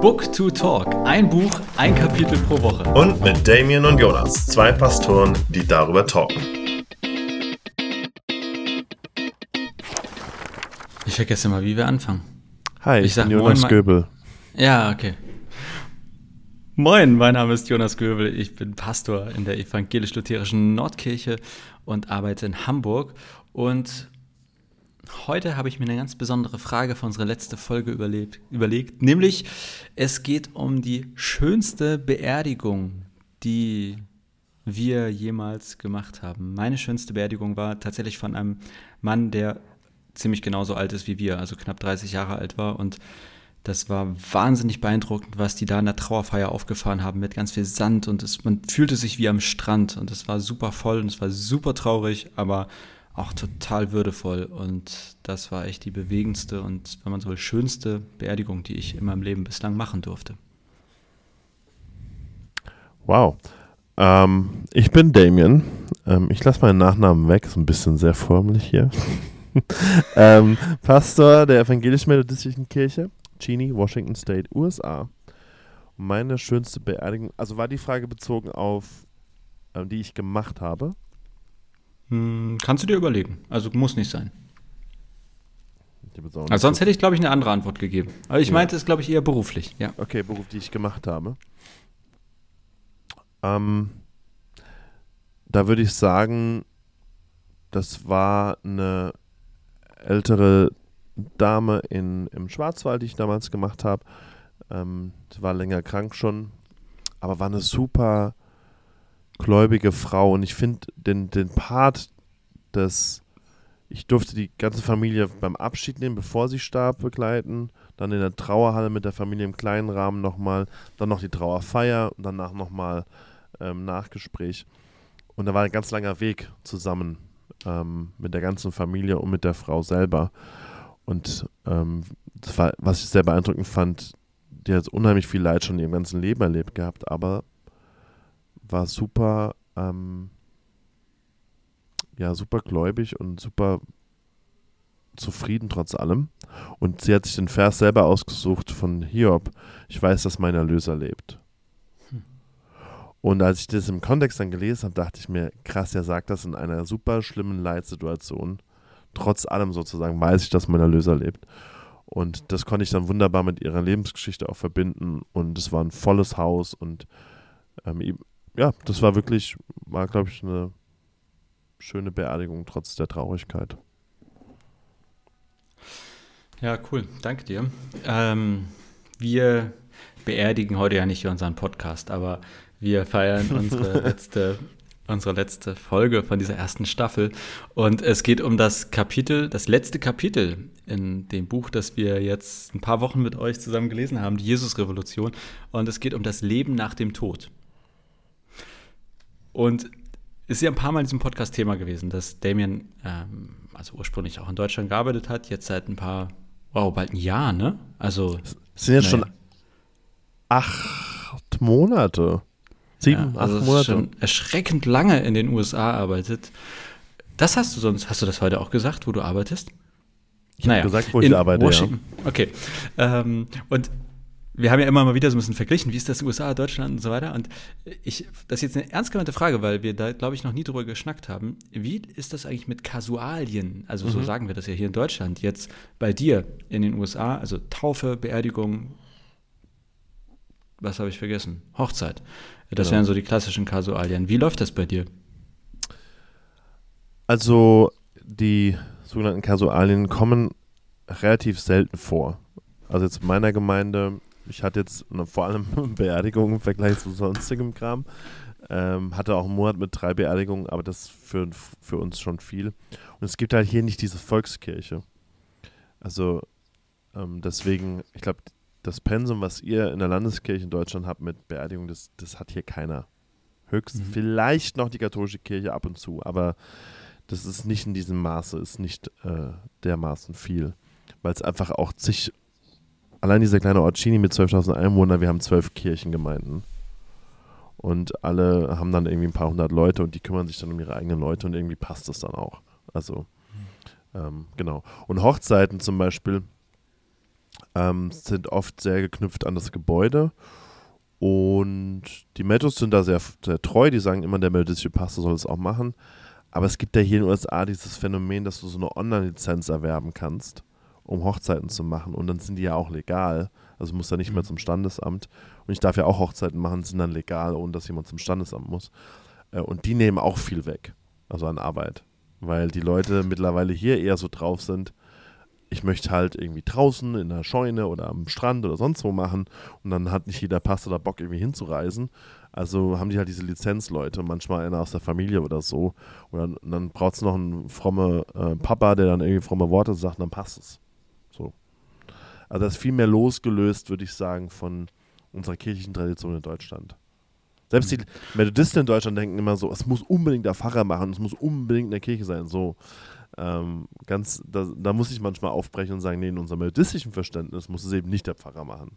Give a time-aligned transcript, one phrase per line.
[0.00, 0.94] Book to Talk.
[1.06, 2.84] Ein Buch, ein Kapitel pro Woche.
[2.94, 6.40] Und mit Damien und Jonas, zwei Pastoren, die darüber talken.
[11.04, 12.20] Ich vergesse mal, wie wir anfangen.
[12.82, 14.06] Hi, ich, Ich sag bin Jonas moin, Göbel.
[14.54, 15.14] Ja, okay.
[16.76, 18.38] Moin, mein Name ist Jonas Göbel.
[18.38, 21.36] Ich bin Pastor in der evangelisch-lutherischen Nordkirche
[21.84, 23.14] und arbeite in Hamburg.
[23.52, 24.08] Und
[25.26, 29.02] heute habe ich mir eine ganz besondere Frage für unsere letzte Folge überlebt, überlegt.
[29.02, 29.44] Nämlich,
[29.96, 33.02] es geht um die schönste Beerdigung,
[33.42, 33.98] die
[34.64, 36.54] wir jemals gemacht haben.
[36.54, 38.58] Meine schönste Beerdigung war tatsächlich von einem
[39.00, 39.60] Mann, der
[40.14, 42.98] ziemlich genauso alt ist wie wir, also knapp 30 Jahre alt war und
[43.64, 47.64] das war wahnsinnig beeindruckend, was die da in der Trauerfeier aufgefahren haben mit ganz viel
[47.64, 51.08] Sand und es, man fühlte sich wie am Strand und es war super voll und
[51.08, 52.68] es war super traurig, aber
[53.18, 58.00] auch total würdevoll und das war echt die bewegendste und, wenn man so will, schönste
[58.18, 60.34] Beerdigung, die ich in meinem Leben bislang machen durfte.
[63.06, 63.36] Wow.
[63.96, 65.62] Ähm, ich bin Damien.
[66.06, 68.90] Ähm, ich lasse meinen Nachnamen weg, ist ein bisschen sehr förmlich hier.
[70.16, 75.08] ähm, Pastor der evangelisch-methodistischen Kirche, Cheney, Washington State, USA.
[75.96, 79.06] Meine schönste Beerdigung, also war die Frage bezogen auf,
[79.74, 80.92] ähm, die ich gemacht habe.
[82.10, 84.30] Hm, kannst du dir überlegen, also muss nicht sein.
[86.16, 88.10] Jetzt auch Also sonst hätte ich, glaube ich, eine andere Antwort gegeben.
[88.28, 88.54] Aber ich Ja.
[88.54, 89.92] meinte es, glaube ich, eher beruflich, ja.
[89.98, 91.36] Okay, Beruf, die ich gemacht habe.
[93.42, 93.90] Ähm,
[95.46, 96.64] da würde ich sagen,
[97.70, 99.12] das war eine
[99.96, 100.72] ältere
[101.36, 104.04] Dame in, im Schwarzwald, die ich damals gemacht habe.
[104.70, 106.50] Ähm, sie war länger krank schon,
[107.20, 108.34] aber war eine super
[109.38, 110.32] gläubige Frau.
[110.32, 112.10] Und ich finde den, den Part
[112.74, 113.22] des,
[113.88, 117.70] ich durfte die ganze Familie beim Abschied nehmen, bevor sie starb, begleiten.
[117.96, 120.66] Dann in der Trauerhalle mit der Familie im kleinen Rahmen nochmal.
[120.96, 123.04] Dann noch die Trauerfeier und danach nochmal
[123.60, 124.66] ähm, Nachgespräch.
[125.34, 127.18] Und da war ein ganz langer Weg zusammen
[127.64, 130.32] ähm, mit der ganzen Familie und mit der Frau selber.
[131.04, 132.02] Und ähm,
[132.56, 134.12] war, was ich sehr beeindruckend fand,
[134.50, 137.44] die hat unheimlich viel Leid schon in ihrem ganzen Leben erlebt gehabt, aber
[138.68, 140.30] war super, ähm,
[142.18, 143.80] ja, super gläubig und super
[145.16, 146.28] zufrieden trotz allem.
[146.78, 149.50] Und sie hat sich den Vers selber ausgesucht von Hiob.
[149.88, 151.38] Ich weiß, dass mein Erlöser lebt.
[153.20, 156.30] Und als ich das im Kontext dann gelesen habe, dachte ich mir, krass, er sagt
[156.30, 158.58] das in einer super schlimmen Leitsituation.
[159.12, 161.44] Trotz allem sozusagen weiß ich, dass mein Erlöser lebt.
[162.04, 165.22] Und das konnte ich dann wunderbar mit ihrer Lebensgeschichte auch verbinden.
[165.32, 166.74] Und es war ein volles Haus.
[166.74, 167.06] Und
[167.84, 168.18] ähm,
[168.58, 170.72] ja, das war wirklich, war, glaube ich, eine
[171.78, 173.76] schöne Beerdigung trotz der Traurigkeit.
[176.60, 177.06] Ja, cool.
[177.22, 177.70] Danke dir.
[178.04, 178.66] Ähm,
[179.20, 179.72] wir
[180.24, 182.40] beerdigen heute ja nicht unseren Podcast, aber
[182.80, 184.58] wir feiern unsere letzte,
[185.06, 187.30] unsere letzte Folge von dieser ersten Staffel.
[187.74, 192.74] Und es geht um das Kapitel, das letzte Kapitel in dem Buch, das wir jetzt
[192.74, 195.30] ein paar Wochen mit euch zusammen gelesen haben, die Jesus-Revolution.
[195.70, 197.52] Und es geht um das Leben nach dem Tod.
[199.52, 199.84] Und
[200.46, 203.94] es ist ja ein paar Mal in diesem Podcast Thema gewesen, dass Damien, ähm, also
[203.96, 206.28] ursprünglich auch in Deutschland gearbeitet hat, jetzt seit ein paar,
[206.72, 207.78] wow, bald ein Jahr, ne?
[207.98, 209.24] Also, Es sind jetzt Naja.
[209.24, 209.32] schon
[210.48, 212.42] acht Monate.
[212.98, 213.84] Sieben, ja, also acht Monate.
[213.84, 216.50] schon erschreckend lange in den USA arbeitet.
[217.36, 219.70] Das hast du sonst, hast du das heute auch gesagt, wo du arbeitest?
[220.56, 221.68] Ich hab gesagt, wo ich in arbeite, ja.
[221.68, 222.00] Washington.
[222.24, 222.48] Okay.
[222.96, 223.90] Ähm, und
[224.58, 226.90] wir haben ja immer mal wieder so ein bisschen verglichen, wie ist das USA, Deutschland
[226.92, 227.32] und so weiter.
[227.34, 227.48] Und
[228.02, 230.64] ich, das ist jetzt eine ernst gemeinte Frage, weil wir da, glaube ich, noch nie
[230.64, 231.56] drüber geschnackt haben.
[231.70, 233.84] Wie ist das eigentlich mit Kasualien?
[233.86, 234.10] Also Mhm.
[234.10, 235.40] so sagen wir das ja hier in Deutschland.
[235.42, 238.94] Jetzt bei dir in den USA, also Taufe, Beerdigung,
[240.80, 241.62] was habe ich vergessen?
[241.76, 242.22] Hochzeit.
[242.70, 242.96] Das Genau.
[242.96, 244.28] wären so die klassischen Kasualien.
[244.28, 245.04] Wie läuft das bei dir?
[247.26, 247.90] Also
[248.22, 250.50] die sogenannten Kasualien kommen
[251.08, 252.38] relativ selten vor.
[252.88, 257.10] Also jetzt in meiner Gemeinde, ich hatte jetzt eine, vor allem Beerdigungen im Vergleich zu
[257.10, 258.04] sonstigem Kram.
[258.70, 261.48] Ähm, hatte auch einen Monat mit drei Beerdigungen, aber das ist für,
[261.80, 262.68] für uns schon viel.
[262.68, 265.00] Und es gibt halt hier nicht diese Volkskirche.
[266.00, 266.42] Also
[267.14, 268.40] ähm, deswegen, ich glaube,
[268.82, 272.50] das Pensum, was ihr in der Landeskirche in Deutschland habt mit Beerdigung, das, das hat
[272.50, 273.06] hier keiner.
[273.66, 274.04] Höchst, Mhm.
[274.04, 276.56] vielleicht noch die katholische Kirche ab und zu, aber
[277.26, 279.50] das ist nicht in diesem Maße, ist nicht äh,
[279.84, 280.74] dermaßen viel.
[281.22, 282.32] Weil es einfach auch zig,
[283.20, 286.64] allein dieser kleine Ort Chini mit 12.000 Einwohnern, wir haben zwölf Kirchengemeinden.
[287.76, 290.80] Und alle haben dann irgendwie ein paar hundert Leute und die kümmern sich dann um
[290.80, 292.60] ihre eigenen Leute und irgendwie passt das dann auch.
[292.92, 293.26] Also,
[294.14, 294.82] ähm, genau.
[295.06, 296.42] Und Hochzeiten zum Beispiel,
[297.74, 300.32] ähm, sind oft sehr geknüpft an das Gebäude.
[301.18, 302.02] Und
[302.36, 305.46] die Metros sind da sehr, sehr treu, die sagen immer, der methodistische Pastor soll es
[305.46, 305.94] auch machen.
[306.50, 309.68] Aber es gibt ja hier in den USA dieses Phänomen, dass du so eine Online-Lizenz
[309.68, 310.62] erwerben kannst,
[311.08, 312.14] um Hochzeiten zu machen.
[312.14, 313.50] Und dann sind die ja auch legal.
[313.78, 315.28] Also muss da nicht mehr zum Standesamt.
[315.66, 318.68] Und ich darf ja auch Hochzeiten machen, sind dann legal, ohne dass jemand zum Standesamt
[318.68, 318.90] muss.
[319.50, 320.92] Äh, und die nehmen auch viel weg,
[321.28, 322.04] also an Arbeit.
[322.40, 324.92] Weil die Leute mittlerweile hier eher so drauf sind,
[325.70, 329.46] ich möchte halt irgendwie draußen in der Scheune oder am Strand oder sonst wo machen
[329.84, 332.08] und dann hat nicht jeder Pass oder Bock irgendwie hinzureisen.
[332.52, 335.94] Also haben die halt diese Lizenzleute, manchmal einer aus der Familie oder so.
[336.30, 339.94] Und dann, dann braucht es noch einen frommen äh, Papa, der dann irgendwie fromme Worte
[339.94, 340.80] sagt, und dann passt es.
[342.48, 342.54] So.
[342.54, 344.86] Also das ist viel mehr losgelöst, würde ich sagen, von
[345.32, 346.96] unserer kirchlichen Tradition in Deutschland.
[347.70, 347.98] Selbst die
[348.34, 351.86] Methodisten in Deutschland denken immer so, es muss unbedingt der Pfarrer machen, es muss unbedingt
[351.86, 352.46] in der Kirche sein.
[352.46, 352.76] So.
[353.36, 357.68] Ähm, ganz, da, da, muss ich manchmal aufbrechen und sagen, nee, in unserem methodistischen Verständnis
[357.68, 358.96] muss es eben nicht der Pfarrer machen.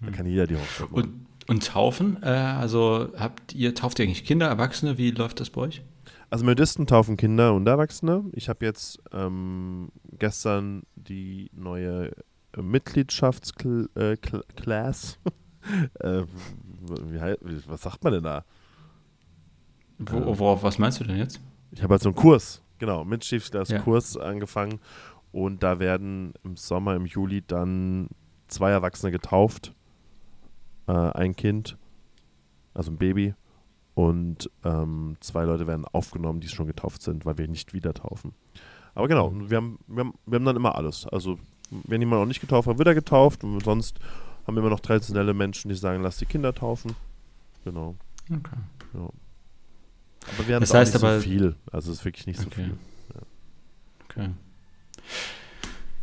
[0.00, 0.14] Da hm.
[0.14, 1.02] kann jeder die Hochzeit machen.
[1.02, 2.18] Und, und taufen?
[2.22, 4.98] Äh, also habt ihr, tauft ihr eigentlich Kinder, Erwachsene?
[4.98, 5.82] Wie läuft das bei euch?
[6.28, 8.24] Also Methodisten taufen Kinder und Erwachsene.
[8.32, 12.10] Ich habe jetzt ähm, gestern die neue
[12.56, 15.18] Mitgliedschaftsclass.
[16.00, 16.24] Äh,
[17.68, 18.44] was sagt man denn da?
[19.98, 21.40] Wo, worauf, was meinst du denn jetzt?
[21.70, 24.22] Ich habe halt so einen Kurs genau, mit Schiffskurs ja.
[24.22, 24.80] angefangen.
[25.30, 28.08] Und da werden im Sommer, im Juli dann
[28.48, 29.72] zwei Erwachsene getauft.
[30.88, 31.78] Äh, ein Kind,
[32.74, 33.34] also ein Baby.
[33.94, 38.34] Und ähm, zwei Leute werden aufgenommen, die schon getauft sind, weil wir nicht wieder taufen.
[38.94, 39.48] Aber genau, mhm.
[39.48, 41.06] wir haben, wir, haben, wir haben dann immer alles.
[41.06, 41.38] Also,
[41.84, 43.44] wenn jemand noch nicht getauft hat, wird er getauft.
[43.44, 43.98] Und sonst
[44.46, 46.94] haben wir immer noch traditionelle Menschen, die sagen, lass die Kinder taufen.
[47.64, 47.94] Genau.
[48.30, 48.56] Okay.
[48.94, 49.00] Ja.
[49.00, 51.56] Aber wir haben das heißt nicht aber, so viel.
[51.70, 52.48] Also es ist wirklich nicht okay.
[52.48, 52.74] so viel.
[53.14, 53.20] Ja.
[54.04, 54.30] Okay.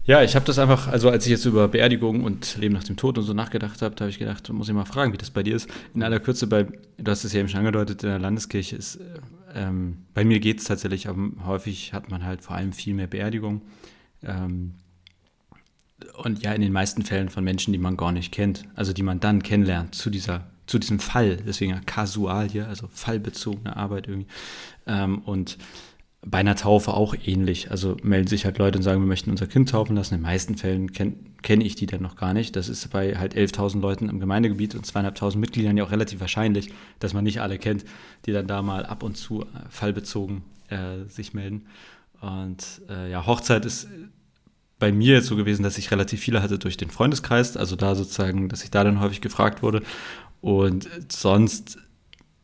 [0.05, 2.97] Ja, ich habe das einfach, also als ich jetzt über Beerdigung und Leben nach dem
[2.97, 5.29] Tod und so nachgedacht habe, da habe ich gedacht, muss ich mal fragen, wie das
[5.29, 5.69] bei dir ist.
[5.93, 8.99] In aller Kürze, bei, du hast es ja eben schon angedeutet, in der Landeskirche ist,
[9.53, 13.05] ähm, bei mir geht es tatsächlich, aber häufig hat man halt vor allem viel mehr
[13.05, 13.61] Beerdigung.
[14.23, 14.73] Ähm,
[16.17, 19.03] und ja, in den meisten Fällen von Menschen, die man gar nicht kennt, also die
[19.03, 24.07] man dann kennenlernt zu dieser zu diesem Fall, deswegen ja kasual hier, also fallbezogene Arbeit
[24.07, 24.27] irgendwie.
[24.85, 25.57] Ähm, und
[26.21, 27.71] bei einer Taufe auch ähnlich.
[27.71, 30.15] Also melden sich halt Leute und sagen, wir möchten unser Kind taufen lassen.
[30.15, 32.57] In den meisten Fällen kenne kenn ich die dann noch gar nicht.
[32.57, 36.73] Das ist bei halt 11.000 Leuten im Gemeindegebiet und zweieinhalbtausend Mitgliedern ja auch relativ wahrscheinlich,
[36.99, 37.85] dass man nicht alle kennt,
[38.25, 41.65] die dann da mal ab und zu fallbezogen äh, sich melden.
[42.19, 43.87] Und äh, ja, Hochzeit ist
[44.79, 47.95] bei mir jetzt so gewesen, dass ich relativ viele hatte durch den Freundeskreis, also da
[47.95, 49.83] sozusagen, dass ich da dann häufig gefragt wurde.
[50.41, 51.77] Und sonst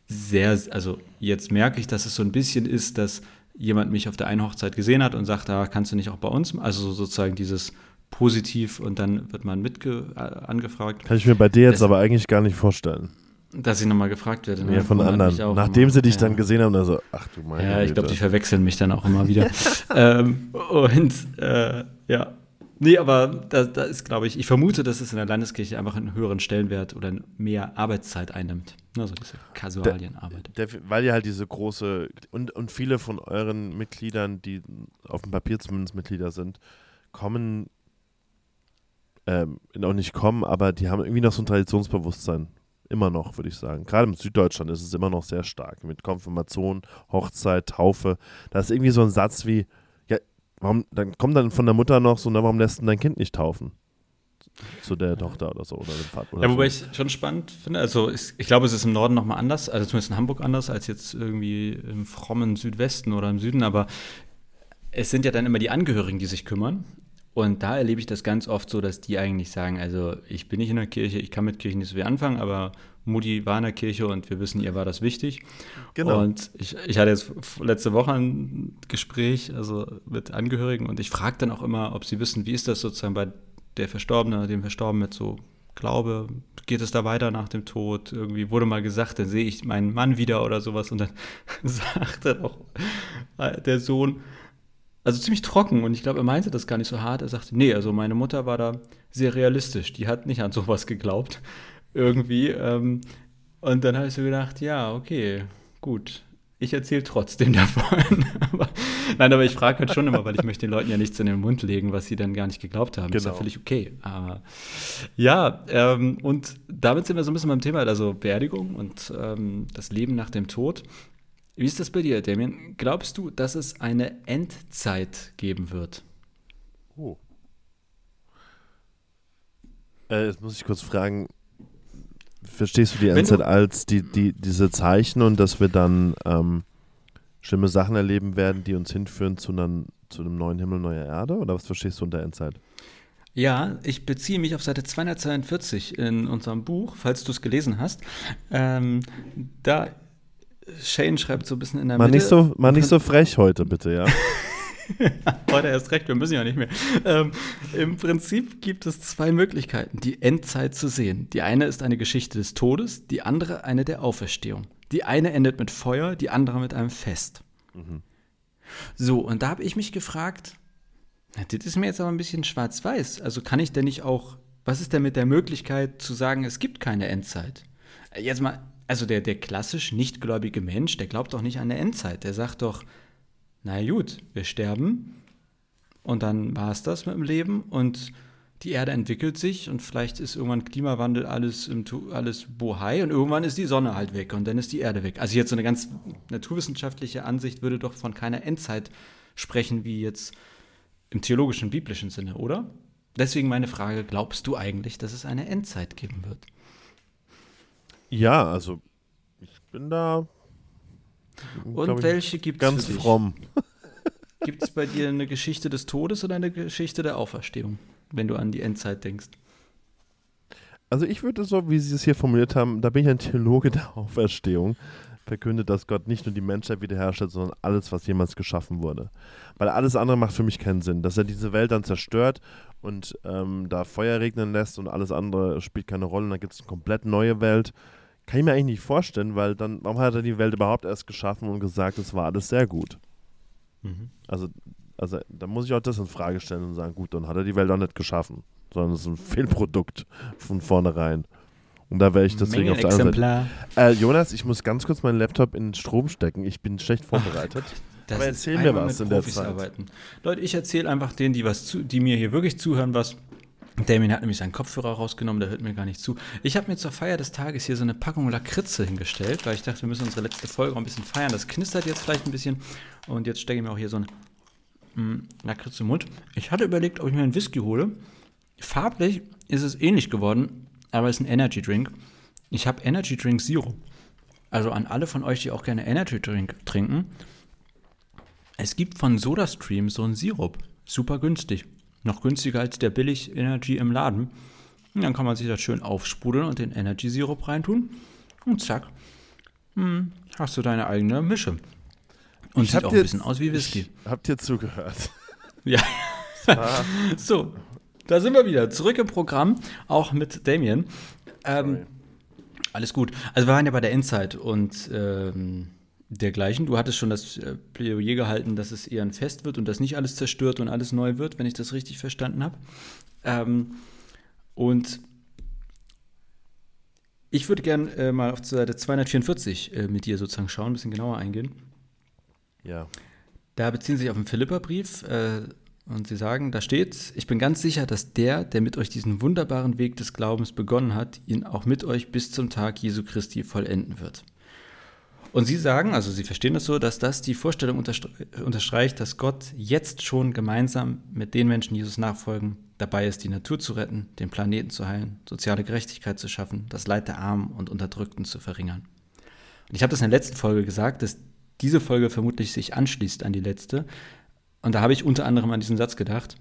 [0.07, 3.21] sehr, also jetzt merke ich, dass es so ein bisschen ist, dass
[3.57, 6.09] jemand mich auf der einen Hochzeit gesehen hat und sagt, da ah, kannst du nicht
[6.09, 7.71] auch bei uns, also sozusagen dieses
[8.11, 11.05] positiv und dann wird man mit äh, angefragt.
[11.05, 13.09] Kann ich mir bei dir jetzt das, aber eigentlich gar nicht vorstellen.
[13.57, 14.65] Dass ich nochmal gefragt werde.
[14.65, 14.75] Ne?
[14.75, 15.55] Ja, von anderen.
[15.55, 15.91] Nachdem immer.
[15.91, 16.21] sie dich ja.
[16.21, 19.05] dann gesehen haben, also, ach du meine Ja, ich glaube, die verwechseln mich dann auch
[19.05, 19.47] immer wieder.
[19.95, 22.33] ähm, und äh, ja,
[22.77, 25.95] Nee, aber da, da ist, glaube ich, ich vermute, dass es in der Landeskirche einfach
[25.95, 28.75] einen höheren Stellenwert oder mehr Arbeitszeit einnimmt.
[28.97, 30.51] Also diese Kasualienarbeit.
[30.57, 34.61] Der, der, weil ihr halt diese große und, und viele von euren Mitgliedern, die
[35.07, 36.59] auf dem Papier zumindest Mitglieder sind,
[37.13, 37.67] kommen,
[39.25, 42.47] ähm, noch nicht kommen, aber die haben irgendwie noch so ein Traditionsbewusstsein.
[42.89, 43.85] Immer noch, würde ich sagen.
[43.85, 45.83] Gerade in Süddeutschland ist es immer noch sehr stark.
[45.83, 48.17] Mit Konfirmation, Hochzeit, Taufe.
[48.51, 49.65] Da ist irgendwie so ein Satz wie,
[50.59, 53.17] warum, dann kommt dann von der Mutter noch so, na, warum lässt du dein Kind
[53.17, 53.71] nicht taufen?
[54.81, 56.41] Zu der Tochter oder so oder dem Vater.
[56.41, 56.85] Ja, wobei so.
[56.85, 59.85] ich schon spannend finde, also ich, ich glaube, es ist im Norden nochmal anders, also
[59.85, 63.87] zumindest in Hamburg anders als jetzt irgendwie im frommen Südwesten oder im Süden, aber
[64.91, 66.85] es sind ja dann immer die Angehörigen, die sich kümmern.
[67.35, 70.57] Und da erlebe ich das ganz oft so, dass die eigentlich sagen, also ich bin
[70.57, 72.71] nicht in der Kirche, ich kann mit Kirche nicht so viel anfangen, aber
[73.03, 75.41] Mutti war in der Kirche und wir wissen, ihr war das wichtig.
[75.95, 76.21] Genau.
[76.21, 81.35] Und ich, ich hatte jetzt letzte Woche ein Gespräch also mit Angehörigen und ich frage
[81.39, 83.27] dann auch immer, ob sie wissen, wie ist das sozusagen bei
[83.75, 85.35] der Verstorbene, dem Verstorbenen mit so
[85.75, 86.29] Glaube,
[86.67, 88.13] geht es da weiter nach dem Tod?
[88.13, 91.09] Irgendwie wurde mal gesagt, dann sehe ich meinen Mann wieder oder sowas und dann
[91.63, 92.59] sagte auch
[93.37, 94.21] der Sohn,
[95.05, 97.21] also ziemlich trocken und ich glaube, er meinte das gar nicht so hart.
[97.21, 98.73] Er sagte, nee, also meine Mutter war da
[99.11, 101.41] sehr realistisch, die hat nicht an sowas geglaubt
[101.93, 102.49] irgendwie.
[102.49, 103.01] Ähm,
[103.61, 105.43] und dann habe ich so gedacht, ja, okay,
[105.79, 106.23] gut.
[106.57, 108.25] Ich erzähle trotzdem davon.
[108.51, 108.69] aber,
[109.19, 111.27] nein, aber ich frage halt schon immer, weil ich möchte den Leuten ja nichts in
[111.27, 113.07] den Mund legen, was sie dann gar nicht geglaubt haben.
[113.07, 113.17] Genau.
[113.17, 113.37] Ist ja genau.
[113.37, 113.93] völlig okay.
[114.01, 114.41] Aber
[115.15, 119.67] ja, ähm, und damit sind wir so ein bisschen beim Thema, also Beerdigung und ähm,
[119.73, 120.81] das Leben nach dem Tod.
[121.55, 122.75] Wie ist das bei dir, Damien?
[122.77, 126.03] Glaubst du, dass es eine Endzeit geben wird?
[126.97, 127.17] Oh.
[130.09, 131.27] Äh, jetzt muss ich kurz fragen,
[132.43, 136.63] verstehst du die Endzeit als die, die, diese Zeichen und dass wir dann ähm,
[137.39, 141.37] schlimme Sachen erleben werden, die uns hinführen zu, einer, zu einem neuen Himmel, neuer Erde?
[141.37, 142.59] Oder was verstehst du unter Endzeit?
[143.33, 148.01] Ja, ich beziehe mich auf Seite 242 in unserem Buch, falls du es gelesen hast.
[148.51, 149.01] Ähm,
[149.63, 149.89] da
[150.81, 152.17] Shane schreibt so ein bisschen in der mal Mitte.
[152.17, 154.05] Nicht so, mal nicht so frech heute, bitte, ja.
[155.51, 156.67] Heute erst recht, wir müssen ja nicht mehr.
[157.05, 157.31] Ähm,
[157.73, 161.27] Im Prinzip gibt es zwei Möglichkeiten, die Endzeit zu sehen.
[161.33, 164.67] Die eine ist eine Geschichte des Todes, die andere eine der Auferstehung.
[164.91, 167.41] Die eine endet mit Feuer, die andere mit einem Fest.
[167.73, 168.03] Mhm.
[168.95, 170.53] So, und da habe ich mich gefragt,
[171.35, 173.21] na, das ist mir jetzt aber ein bisschen schwarz-weiß.
[173.21, 176.59] Also kann ich denn nicht auch, was ist denn mit der Möglichkeit zu sagen, es
[176.59, 177.63] gibt keine Endzeit?
[178.17, 182.23] Jetzt mal, also der, der klassisch nichtgläubige Mensch, der glaubt doch nicht an eine Endzeit.
[182.23, 182.83] Der sagt doch,
[183.63, 185.15] na gut, wir sterben
[186.03, 188.11] und dann war es das mit dem Leben und
[188.61, 193.43] die Erde entwickelt sich und vielleicht ist irgendwann Klimawandel alles, im, alles bohai und irgendwann
[193.43, 195.19] ist die Sonne halt weg und dann ist die Erde weg.
[195.19, 195.89] Also jetzt so eine ganz
[196.29, 198.91] naturwissenschaftliche Ansicht würde doch von keiner Endzeit
[199.35, 200.33] sprechen, wie jetzt
[201.09, 202.69] im theologischen, biblischen Sinne, oder?
[203.17, 206.45] Deswegen meine Frage, glaubst du eigentlich, dass es eine Endzeit geben wird?
[208.15, 208.81] Ja, also
[209.41, 210.27] ich bin da
[211.63, 213.33] und welche gibt es Ganz fromm.
[214.41, 217.79] Gibt es bei dir eine Geschichte des Todes oder eine Geschichte der Auferstehung,
[218.11, 219.29] wenn du an die Endzeit denkst?
[220.89, 223.71] Also ich würde so, wie Sie es hier formuliert haben, da bin ich ein Theologe
[223.71, 224.75] der Auferstehung,
[225.25, 229.09] verkündet, dass Gott nicht nur die Menschheit wiederherstellt, sondern alles, was jemals geschaffen wurde.
[229.57, 231.01] Weil alles andere macht für mich keinen Sinn.
[231.01, 232.39] Dass er diese Welt dann zerstört
[232.81, 236.53] und ähm, da Feuer regnen lässt und alles andere spielt keine Rolle und dann gibt
[236.53, 237.73] es eine komplett neue Welt
[238.25, 241.07] kann ich mir eigentlich nicht vorstellen, weil dann, warum hat er die Welt überhaupt erst
[241.07, 242.97] geschaffen und gesagt, es war alles sehr gut?
[243.83, 244.09] Mhm.
[244.27, 244.47] Also,
[244.97, 247.43] also da muss ich auch das in Frage stellen und sagen, gut, dann hat er
[247.43, 250.05] die Welt auch nicht geschaffen, sondern es ist ein Fehlprodukt
[250.37, 251.25] von vornherein.
[251.89, 253.47] Und da wäre ich deswegen auf der anderen Seite.
[253.75, 256.43] Äh, Jonas, ich muss ganz kurz meinen Laptop in den Strom stecken.
[256.43, 257.63] Ich bin schlecht vorbereitet.
[258.07, 259.45] Ach, Aber erzähl mir was in der Zeit.
[259.45, 259.85] Arbeiten.
[260.23, 263.15] Leute, ich erzähle einfach denen, die, was zu, die mir hier wirklich zuhören, was
[263.83, 266.15] Damien hat nämlich seinen Kopfhörer rausgenommen, der hört mir gar nicht zu.
[266.43, 269.63] Ich habe mir zur Feier des Tages hier so eine Packung Lakritze hingestellt, weil ich
[269.63, 271.31] dachte, wir müssen unsere letzte Folge auch ein bisschen feiern.
[271.31, 272.61] Das knistert jetzt vielleicht ein bisschen.
[273.07, 274.07] Und jetzt stecke ich mir auch hier so eine
[274.95, 276.05] mm, Lakritze im Mund.
[276.35, 277.91] Ich hatte überlegt, ob ich mir einen Whisky hole.
[278.59, 281.91] Farblich ist es ähnlich geworden, aber es ist ein Energy Drink.
[282.49, 283.75] Ich habe Energy Drink Zero.
[284.51, 287.09] Also an alle von euch, die auch gerne Energy Drink trinken.
[288.55, 290.57] Es gibt von SodaStream so einen Sirup.
[290.85, 291.65] Super günstig
[292.05, 294.29] noch günstiger als der Billig Energy im Laden.
[294.93, 297.89] Und dann kann man sich das schön aufsprudeln und den Energy Sirup reintun.
[298.45, 298.87] Und zack,
[299.75, 301.57] hm, hast du deine eigene Mische.
[302.53, 303.87] Und ich sieht auch ein bisschen aus wie Whisky.
[304.05, 305.09] Habt ihr zugehört?
[305.67, 305.81] Ja.
[307.17, 307.55] so,
[308.05, 308.69] da sind wir wieder.
[308.69, 309.55] Zurück im Programm,
[309.87, 310.85] auch mit Damien.
[311.43, 311.87] Ähm,
[312.71, 313.11] alles gut.
[313.33, 315.69] Also wir waren ja bei der Endzeit und ähm,
[316.17, 316.65] dergleichen.
[316.65, 319.79] Du hattest schon das äh, Plädoyer gehalten, dass es eher ein Fest wird und dass
[319.79, 322.57] nicht alles zerstört und alles neu wird, wenn ich das richtig verstanden habe.
[323.23, 323.75] Ähm,
[324.53, 324.99] und
[327.29, 330.91] ich würde gerne äh, mal auf Seite 244 äh, mit dir sozusagen schauen, ein bisschen
[330.91, 331.51] genauer eingehen.
[332.63, 332.87] Ja.
[333.55, 335.41] Da beziehen sie sich auf den Philipperbrief äh,
[335.85, 339.21] und sie sagen, da steht, ich bin ganz sicher, dass der, der mit euch diesen
[339.21, 343.43] wunderbaren Weg des Glaubens begonnen hat, ihn auch mit euch bis zum Tag Jesu Christi
[343.43, 344.23] vollenden wird.
[345.35, 349.47] Und Sie sagen, also Sie verstehen das so, dass das die Vorstellung unterstreicht, dass Gott
[349.57, 354.29] jetzt schon gemeinsam mit den Menschen Jesus nachfolgen, dabei ist, die Natur zu retten, den
[354.29, 358.87] Planeten zu heilen, soziale Gerechtigkeit zu schaffen, das Leid der Armen und Unterdrückten zu verringern.
[359.67, 361.17] Und ich habe das in der letzten Folge gesagt, dass
[361.59, 363.83] diese Folge vermutlich sich anschließt an die letzte.
[364.61, 366.37] Und da habe ich unter anderem an diesen Satz gedacht,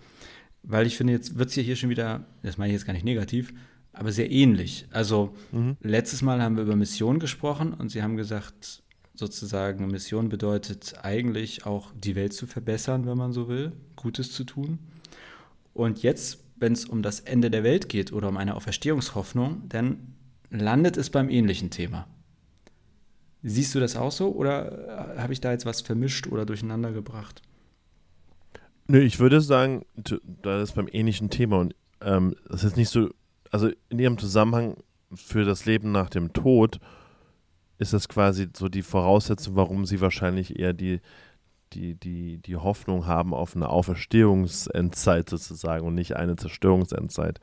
[0.62, 3.04] weil ich finde, jetzt wird es hier schon wieder, das meine ich jetzt gar nicht
[3.04, 3.52] negativ,
[3.92, 4.86] aber sehr ähnlich.
[4.92, 5.76] Also mhm.
[5.80, 8.83] letztes Mal haben wir über Mission gesprochen und Sie haben gesagt,
[9.14, 14.44] sozusagen Mission bedeutet eigentlich auch die Welt zu verbessern, wenn man so will, Gutes zu
[14.44, 14.78] tun.
[15.72, 20.14] Und jetzt, wenn es um das Ende der Welt geht oder um eine Auferstehungshoffnung, dann
[20.50, 22.06] landet es beim ähnlichen Thema.
[23.42, 27.42] Siehst du das auch so oder habe ich da jetzt was vermischt oder durcheinander gebracht?
[28.86, 33.10] Nö, ich würde sagen, das ist beim ähnlichen Thema und ähm, das ist nicht so,
[33.50, 34.76] also in ihrem Zusammenhang
[35.14, 36.80] für das Leben nach dem Tod
[37.78, 41.00] ist das quasi so die Voraussetzung, warum sie wahrscheinlich eher die,
[41.72, 47.40] die, die, die Hoffnung haben auf eine Auferstehungsendzeit sozusagen und nicht eine Zerstörungsendzeit.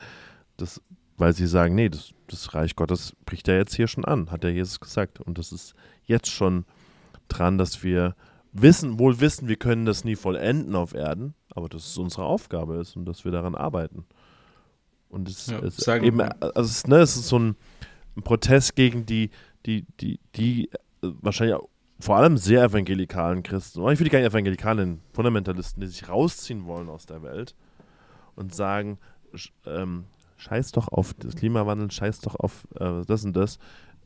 [0.58, 0.82] Das,
[1.18, 4.44] weil sie sagen, nee, das, das Reich Gottes bricht ja jetzt hier schon an, hat
[4.44, 5.20] ja Jesus gesagt.
[5.20, 5.74] Und das ist
[6.06, 6.66] jetzt schon
[7.28, 8.16] dran, dass wir
[8.54, 12.76] wissen, wohl wissen, wir können das nie vollenden auf Erden, aber dass es unsere Aufgabe
[12.78, 14.06] ist und dass wir daran arbeiten.
[15.10, 17.56] Und es Ja, ist sagen- eben, also es, ne, es ist so ein,
[18.18, 19.30] ein Protest gegen die,
[19.66, 20.70] die, die, die
[21.04, 21.58] äh, wahrscheinlich
[22.00, 26.10] vor allem sehr evangelikalen Christen, oder ich will die gar nicht evangelikalen Fundamentalisten, die sich
[26.10, 27.56] rausziehen wollen aus der Welt
[28.36, 28.98] und sagen,
[29.66, 30.06] ähm,
[30.38, 33.60] scheiß doch auf das Klimawandel, scheiß doch auf äh, das und das,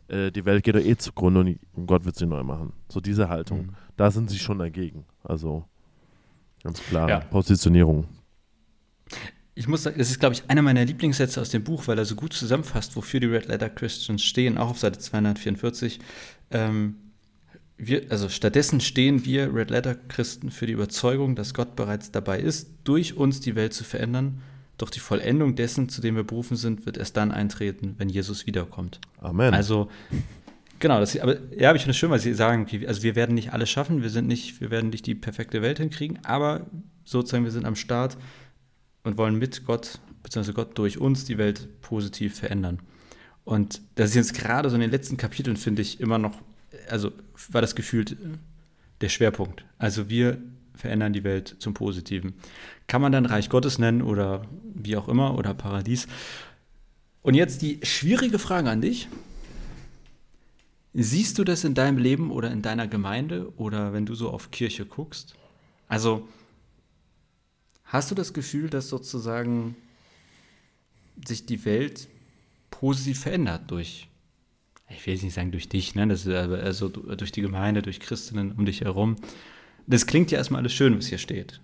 [0.10, 2.74] äh, die Welt geht doch eh zugrunde und Gott wird sie neu machen.
[2.90, 3.68] So diese Haltung.
[3.68, 3.76] Mhm.
[3.96, 5.06] Da sind sie schon dagegen.
[5.24, 5.64] Also
[6.64, 7.20] ganz klar, Ja.
[7.22, 8.06] Positionierung.
[9.58, 12.04] Ich muss sagen, das ist, glaube ich, einer meiner Lieblingssätze aus dem Buch, weil er
[12.04, 16.00] so gut zusammenfasst, wofür die Red Letter Christians stehen, auch auf Seite 244.
[16.52, 16.96] Ähm,
[17.78, 22.40] wir, also stattdessen stehen wir Red Letter Christen für die Überzeugung, dass Gott bereits dabei
[22.40, 24.42] ist, durch uns die Welt zu verändern.
[24.78, 28.46] Doch die Vollendung dessen, zu dem wir berufen sind, wird erst dann eintreten, wenn Jesus
[28.46, 29.00] wiederkommt.
[29.20, 29.54] Amen.
[29.54, 29.90] Also,
[30.80, 33.16] genau, das, aber ja, aber ich finde es schön, weil Sie sagen, okay, also wir
[33.16, 36.66] werden nicht alles schaffen, wir sind nicht, wir werden nicht die perfekte Welt hinkriegen, aber
[37.06, 38.18] sozusagen wir sind am Start
[39.06, 42.80] und wollen mit Gott, beziehungsweise Gott durch uns die Welt positiv verändern.
[43.46, 46.42] Und das ist jetzt gerade so in den letzten Kapiteln, finde ich, immer noch,
[46.90, 47.12] also
[47.50, 48.16] war das gefühlt äh,
[49.02, 49.64] der Schwerpunkt.
[49.78, 50.40] Also wir
[50.74, 52.34] verändern die Welt zum Positiven.
[52.88, 56.08] Kann man dann Reich Gottes nennen oder wie auch immer oder Paradies.
[57.22, 59.08] Und jetzt die schwierige Frage an dich.
[60.94, 64.50] Siehst du das in deinem Leben oder in deiner Gemeinde oder wenn du so auf
[64.50, 65.36] Kirche guckst?
[65.88, 66.28] Also
[67.96, 69.76] hast du das Gefühl, dass sozusagen
[71.26, 72.08] sich die Welt
[72.70, 74.08] positiv verändert durch,
[74.90, 76.08] ich will jetzt nicht sagen durch dich, ne?
[76.08, 79.16] das ist aber also durch die Gemeinde, durch Christinnen um dich herum.
[79.88, 81.62] Das klingt ja erstmal alles schön, was hier steht.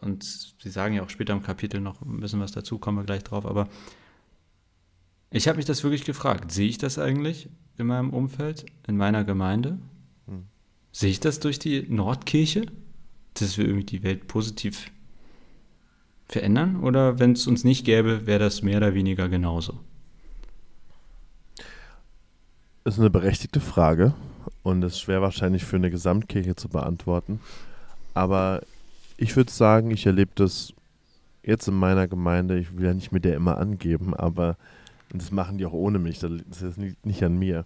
[0.00, 3.04] Und sie sagen ja auch später im Kapitel noch ein bisschen was dazu, kommen wir
[3.04, 3.68] gleich drauf, aber
[5.30, 6.50] ich habe mich das wirklich gefragt.
[6.50, 9.78] Sehe ich das eigentlich in meinem Umfeld, in meiner Gemeinde?
[10.26, 10.46] Hm.
[10.92, 12.66] Sehe ich das durch die Nordkirche,
[13.34, 14.90] dass wir irgendwie die Welt positiv
[16.28, 16.82] verändern?
[16.82, 19.80] Oder wenn es uns nicht gäbe, wäre das mehr oder weniger genauso?
[22.86, 24.14] ist eine berechtigte Frage
[24.62, 27.40] und ist schwer wahrscheinlich für eine Gesamtkirche zu beantworten.
[28.14, 28.62] Aber
[29.16, 30.72] ich würde sagen, ich erlebe das
[31.42, 32.58] jetzt in meiner Gemeinde.
[32.58, 34.56] Ich will ja nicht mit der immer angeben, aber
[35.12, 36.20] das machen die auch ohne mich.
[36.20, 37.64] Das ist nicht an mir.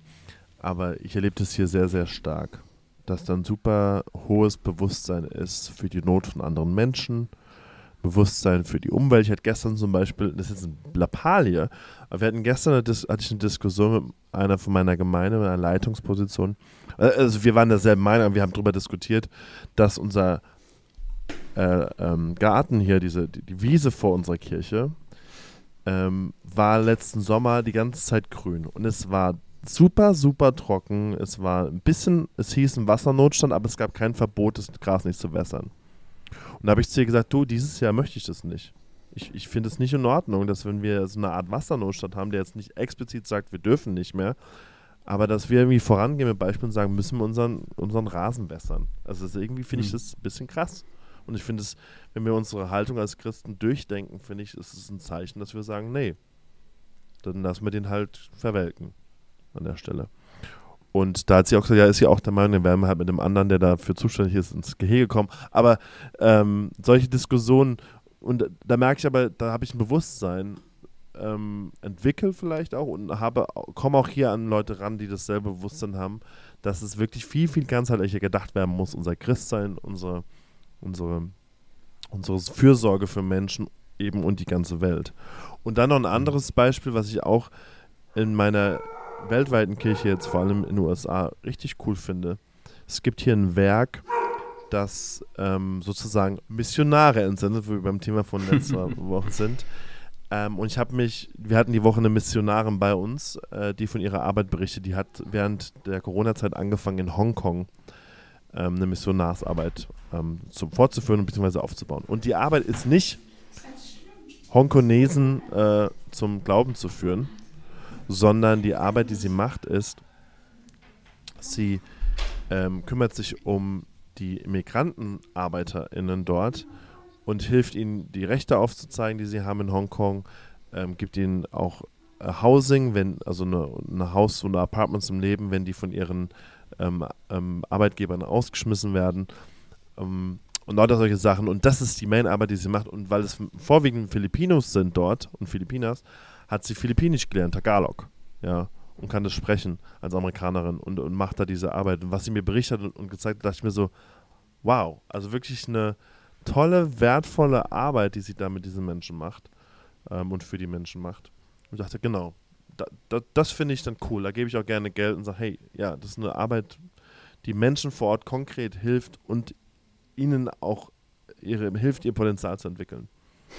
[0.58, 2.62] Aber ich erlebe das hier sehr, sehr stark.
[3.04, 7.28] Dass dann super hohes Bewusstsein ist für die Not von anderen Menschen,
[8.02, 9.26] Bewusstsein für die Umwelt.
[9.26, 11.68] Ich hatte gestern zum Beispiel, das ist jetzt ein Lappalie,
[12.08, 15.46] aber wir hatten gestern eine hatte ich eine Diskussion mit einer von meiner Gemeinde, mit
[15.46, 16.56] einer Leitungsposition.
[16.96, 19.28] Also wir waren derselben Meinung, wir haben darüber diskutiert,
[19.76, 20.42] dass unser
[21.56, 24.90] äh, ähm, Garten hier, diese, die, die Wiese vor unserer Kirche,
[25.86, 28.66] ähm, war letzten Sommer die ganze Zeit grün.
[28.66, 31.14] Und es war super, super trocken.
[31.14, 35.04] Es war ein bisschen, es hieß ein Wassernotstand, aber es gab kein Verbot, das Gras
[35.04, 35.70] nicht zu wässern.
[36.60, 38.72] Und da habe ich zu ihr gesagt, du, dieses Jahr möchte ich das nicht.
[39.12, 42.30] Ich, ich finde es nicht in Ordnung, dass wenn wir so eine Art Wassernotstand haben,
[42.30, 44.36] der jetzt nicht explizit sagt, wir dürfen nicht mehr,
[45.04, 48.86] aber dass wir irgendwie vorangehen mit Beispielen und sagen, müssen wir unseren, unseren Rasen wässern.
[49.02, 49.94] Also irgendwie finde ich Mhm.
[49.96, 50.84] das ein bisschen krass.
[51.26, 51.76] Und ich finde es,
[52.12, 55.62] wenn wir unsere Haltung als Christen durchdenken, finde ich, ist es ein Zeichen, dass wir
[55.62, 56.14] sagen, nee,
[57.22, 58.92] dann lassen wir den halt verwelken
[59.54, 60.08] an der Stelle.
[60.92, 62.88] Und da hat sie auch gesagt, ja, ist sie auch der Meinung, dann wären wir
[62.88, 65.28] halt mit dem anderen, der dafür zuständig ist, ins Gehege kommen.
[65.50, 65.78] Aber
[66.18, 67.76] ähm, solche Diskussionen,
[68.18, 70.56] und da merke ich aber, da habe ich ein Bewusstsein
[71.18, 75.96] ähm, entwickelt vielleicht auch und habe, komme auch hier an Leute ran, die dasselbe Bewusstsein
[75.96, 76.20] haben,
[76.62, 78.94] dass es wirklich viel, viel ganzheitlicher gedacht werden muss.
[78.94, 80.24] Unser Christsein, unsere,
[80.80, 81.28] unsere,
[82.10, 85.12] unsere Fürsorge für Menschen eben und die ganze Welt.
[85.62, 87.50] Und dann noch ein anderes Beispiel, was ich auch
[88.14, 88.80] in meiner
[89.28, 92.38] weltweiten Kirche jetzt vor allem in den USA richtig cool finde.
[92.86, 94.02] Es gibt hier ein Werk,
[94.70, 99.64] das ähm, sozusagen Missionare entsendet, wo wir beim Thema von letzter Woche sind.
[100.30, 103.86] Ähm, und ich habe mich, wir hatten die Woche eine Missionarin bei uns, äh, die
[103.86, 104.86] von ihrer Arbeit berichtet.
[104.86, 107.66] Die hat während der Corona-Zeit angefangen in Hongkong
[108.54, 111.58] ähm, eine Missionarsarbeit ähm, zum, fortzuführen bzw.
[111.58, 112.04] aufzubauen.
[112.06, 113.18] Und die Arbeit ist nicht,
[114.52, 117.28] Hongkonesen äh, zum Glauben zu führen,
[118.10, 120.00] sondern die Arbeit, die sie macht, ist,
[121.38, 121.80] sie
[122.50, 123.84] ähm, kümmert sich um
[124.18, 126.66] die MigrantenarbeiterInnen dort
[127.24, 130.28] und hilft ihnen, die Rechte aufzuzeigen, die sie haben in Hongkong,
[130.72, 131.82] ähm, gibt ihnen auch
[132.18, 136.30] äh, Housing, wenn, also eine, eine Haus- oder Apartments im Leben, wenn die von ihren
[136.80, 139.28] ähm, ähm, Arbeitgebern ausgeschmissen werden.
[139.96, 141.48] Ähm, und lauter solche Sachen.
[141.48, 142.88] Und das ist die Main-Arbeit, die sie macht.
[142.88, 146.02] Und weil es vorwiegend Filipinos sind dort und Filipinas,
[146.50, 148.08] hat sie Philippinisch gelernt, Tagalog.
[148.42, 152.04] Ja, und kann das sprechen als Amerikanerin und, und macht da diese Arbeit.
[152.04, 153.90] Und was sie mir berichtet und, gezeigt hat, dachte ich mir so,
[154.62, 155.96] wow, also wirklich eine
[156.44, 159.48] tolle, wertvolle Arbeit, die sie da mit diesen Menschen macht.
[160.10, 161.30] ähm, und für die Menschen macht.
[161.70, 162.34] Und ich dachte, genau,
[162.76, 164.22] da, da, das finde ich dann cool.
[164.22, 166.78] Da gebe ich auch gerne Geld und sage, hey, ja, das ist eine Arbeit,
[167.46, 169.54] die Menschen vor Ort konkret hilft und
[170.16, 170.90] ihnen auch
[171.40, 173.08] ihre, hilft, ihr Potenzial zu entwickeln.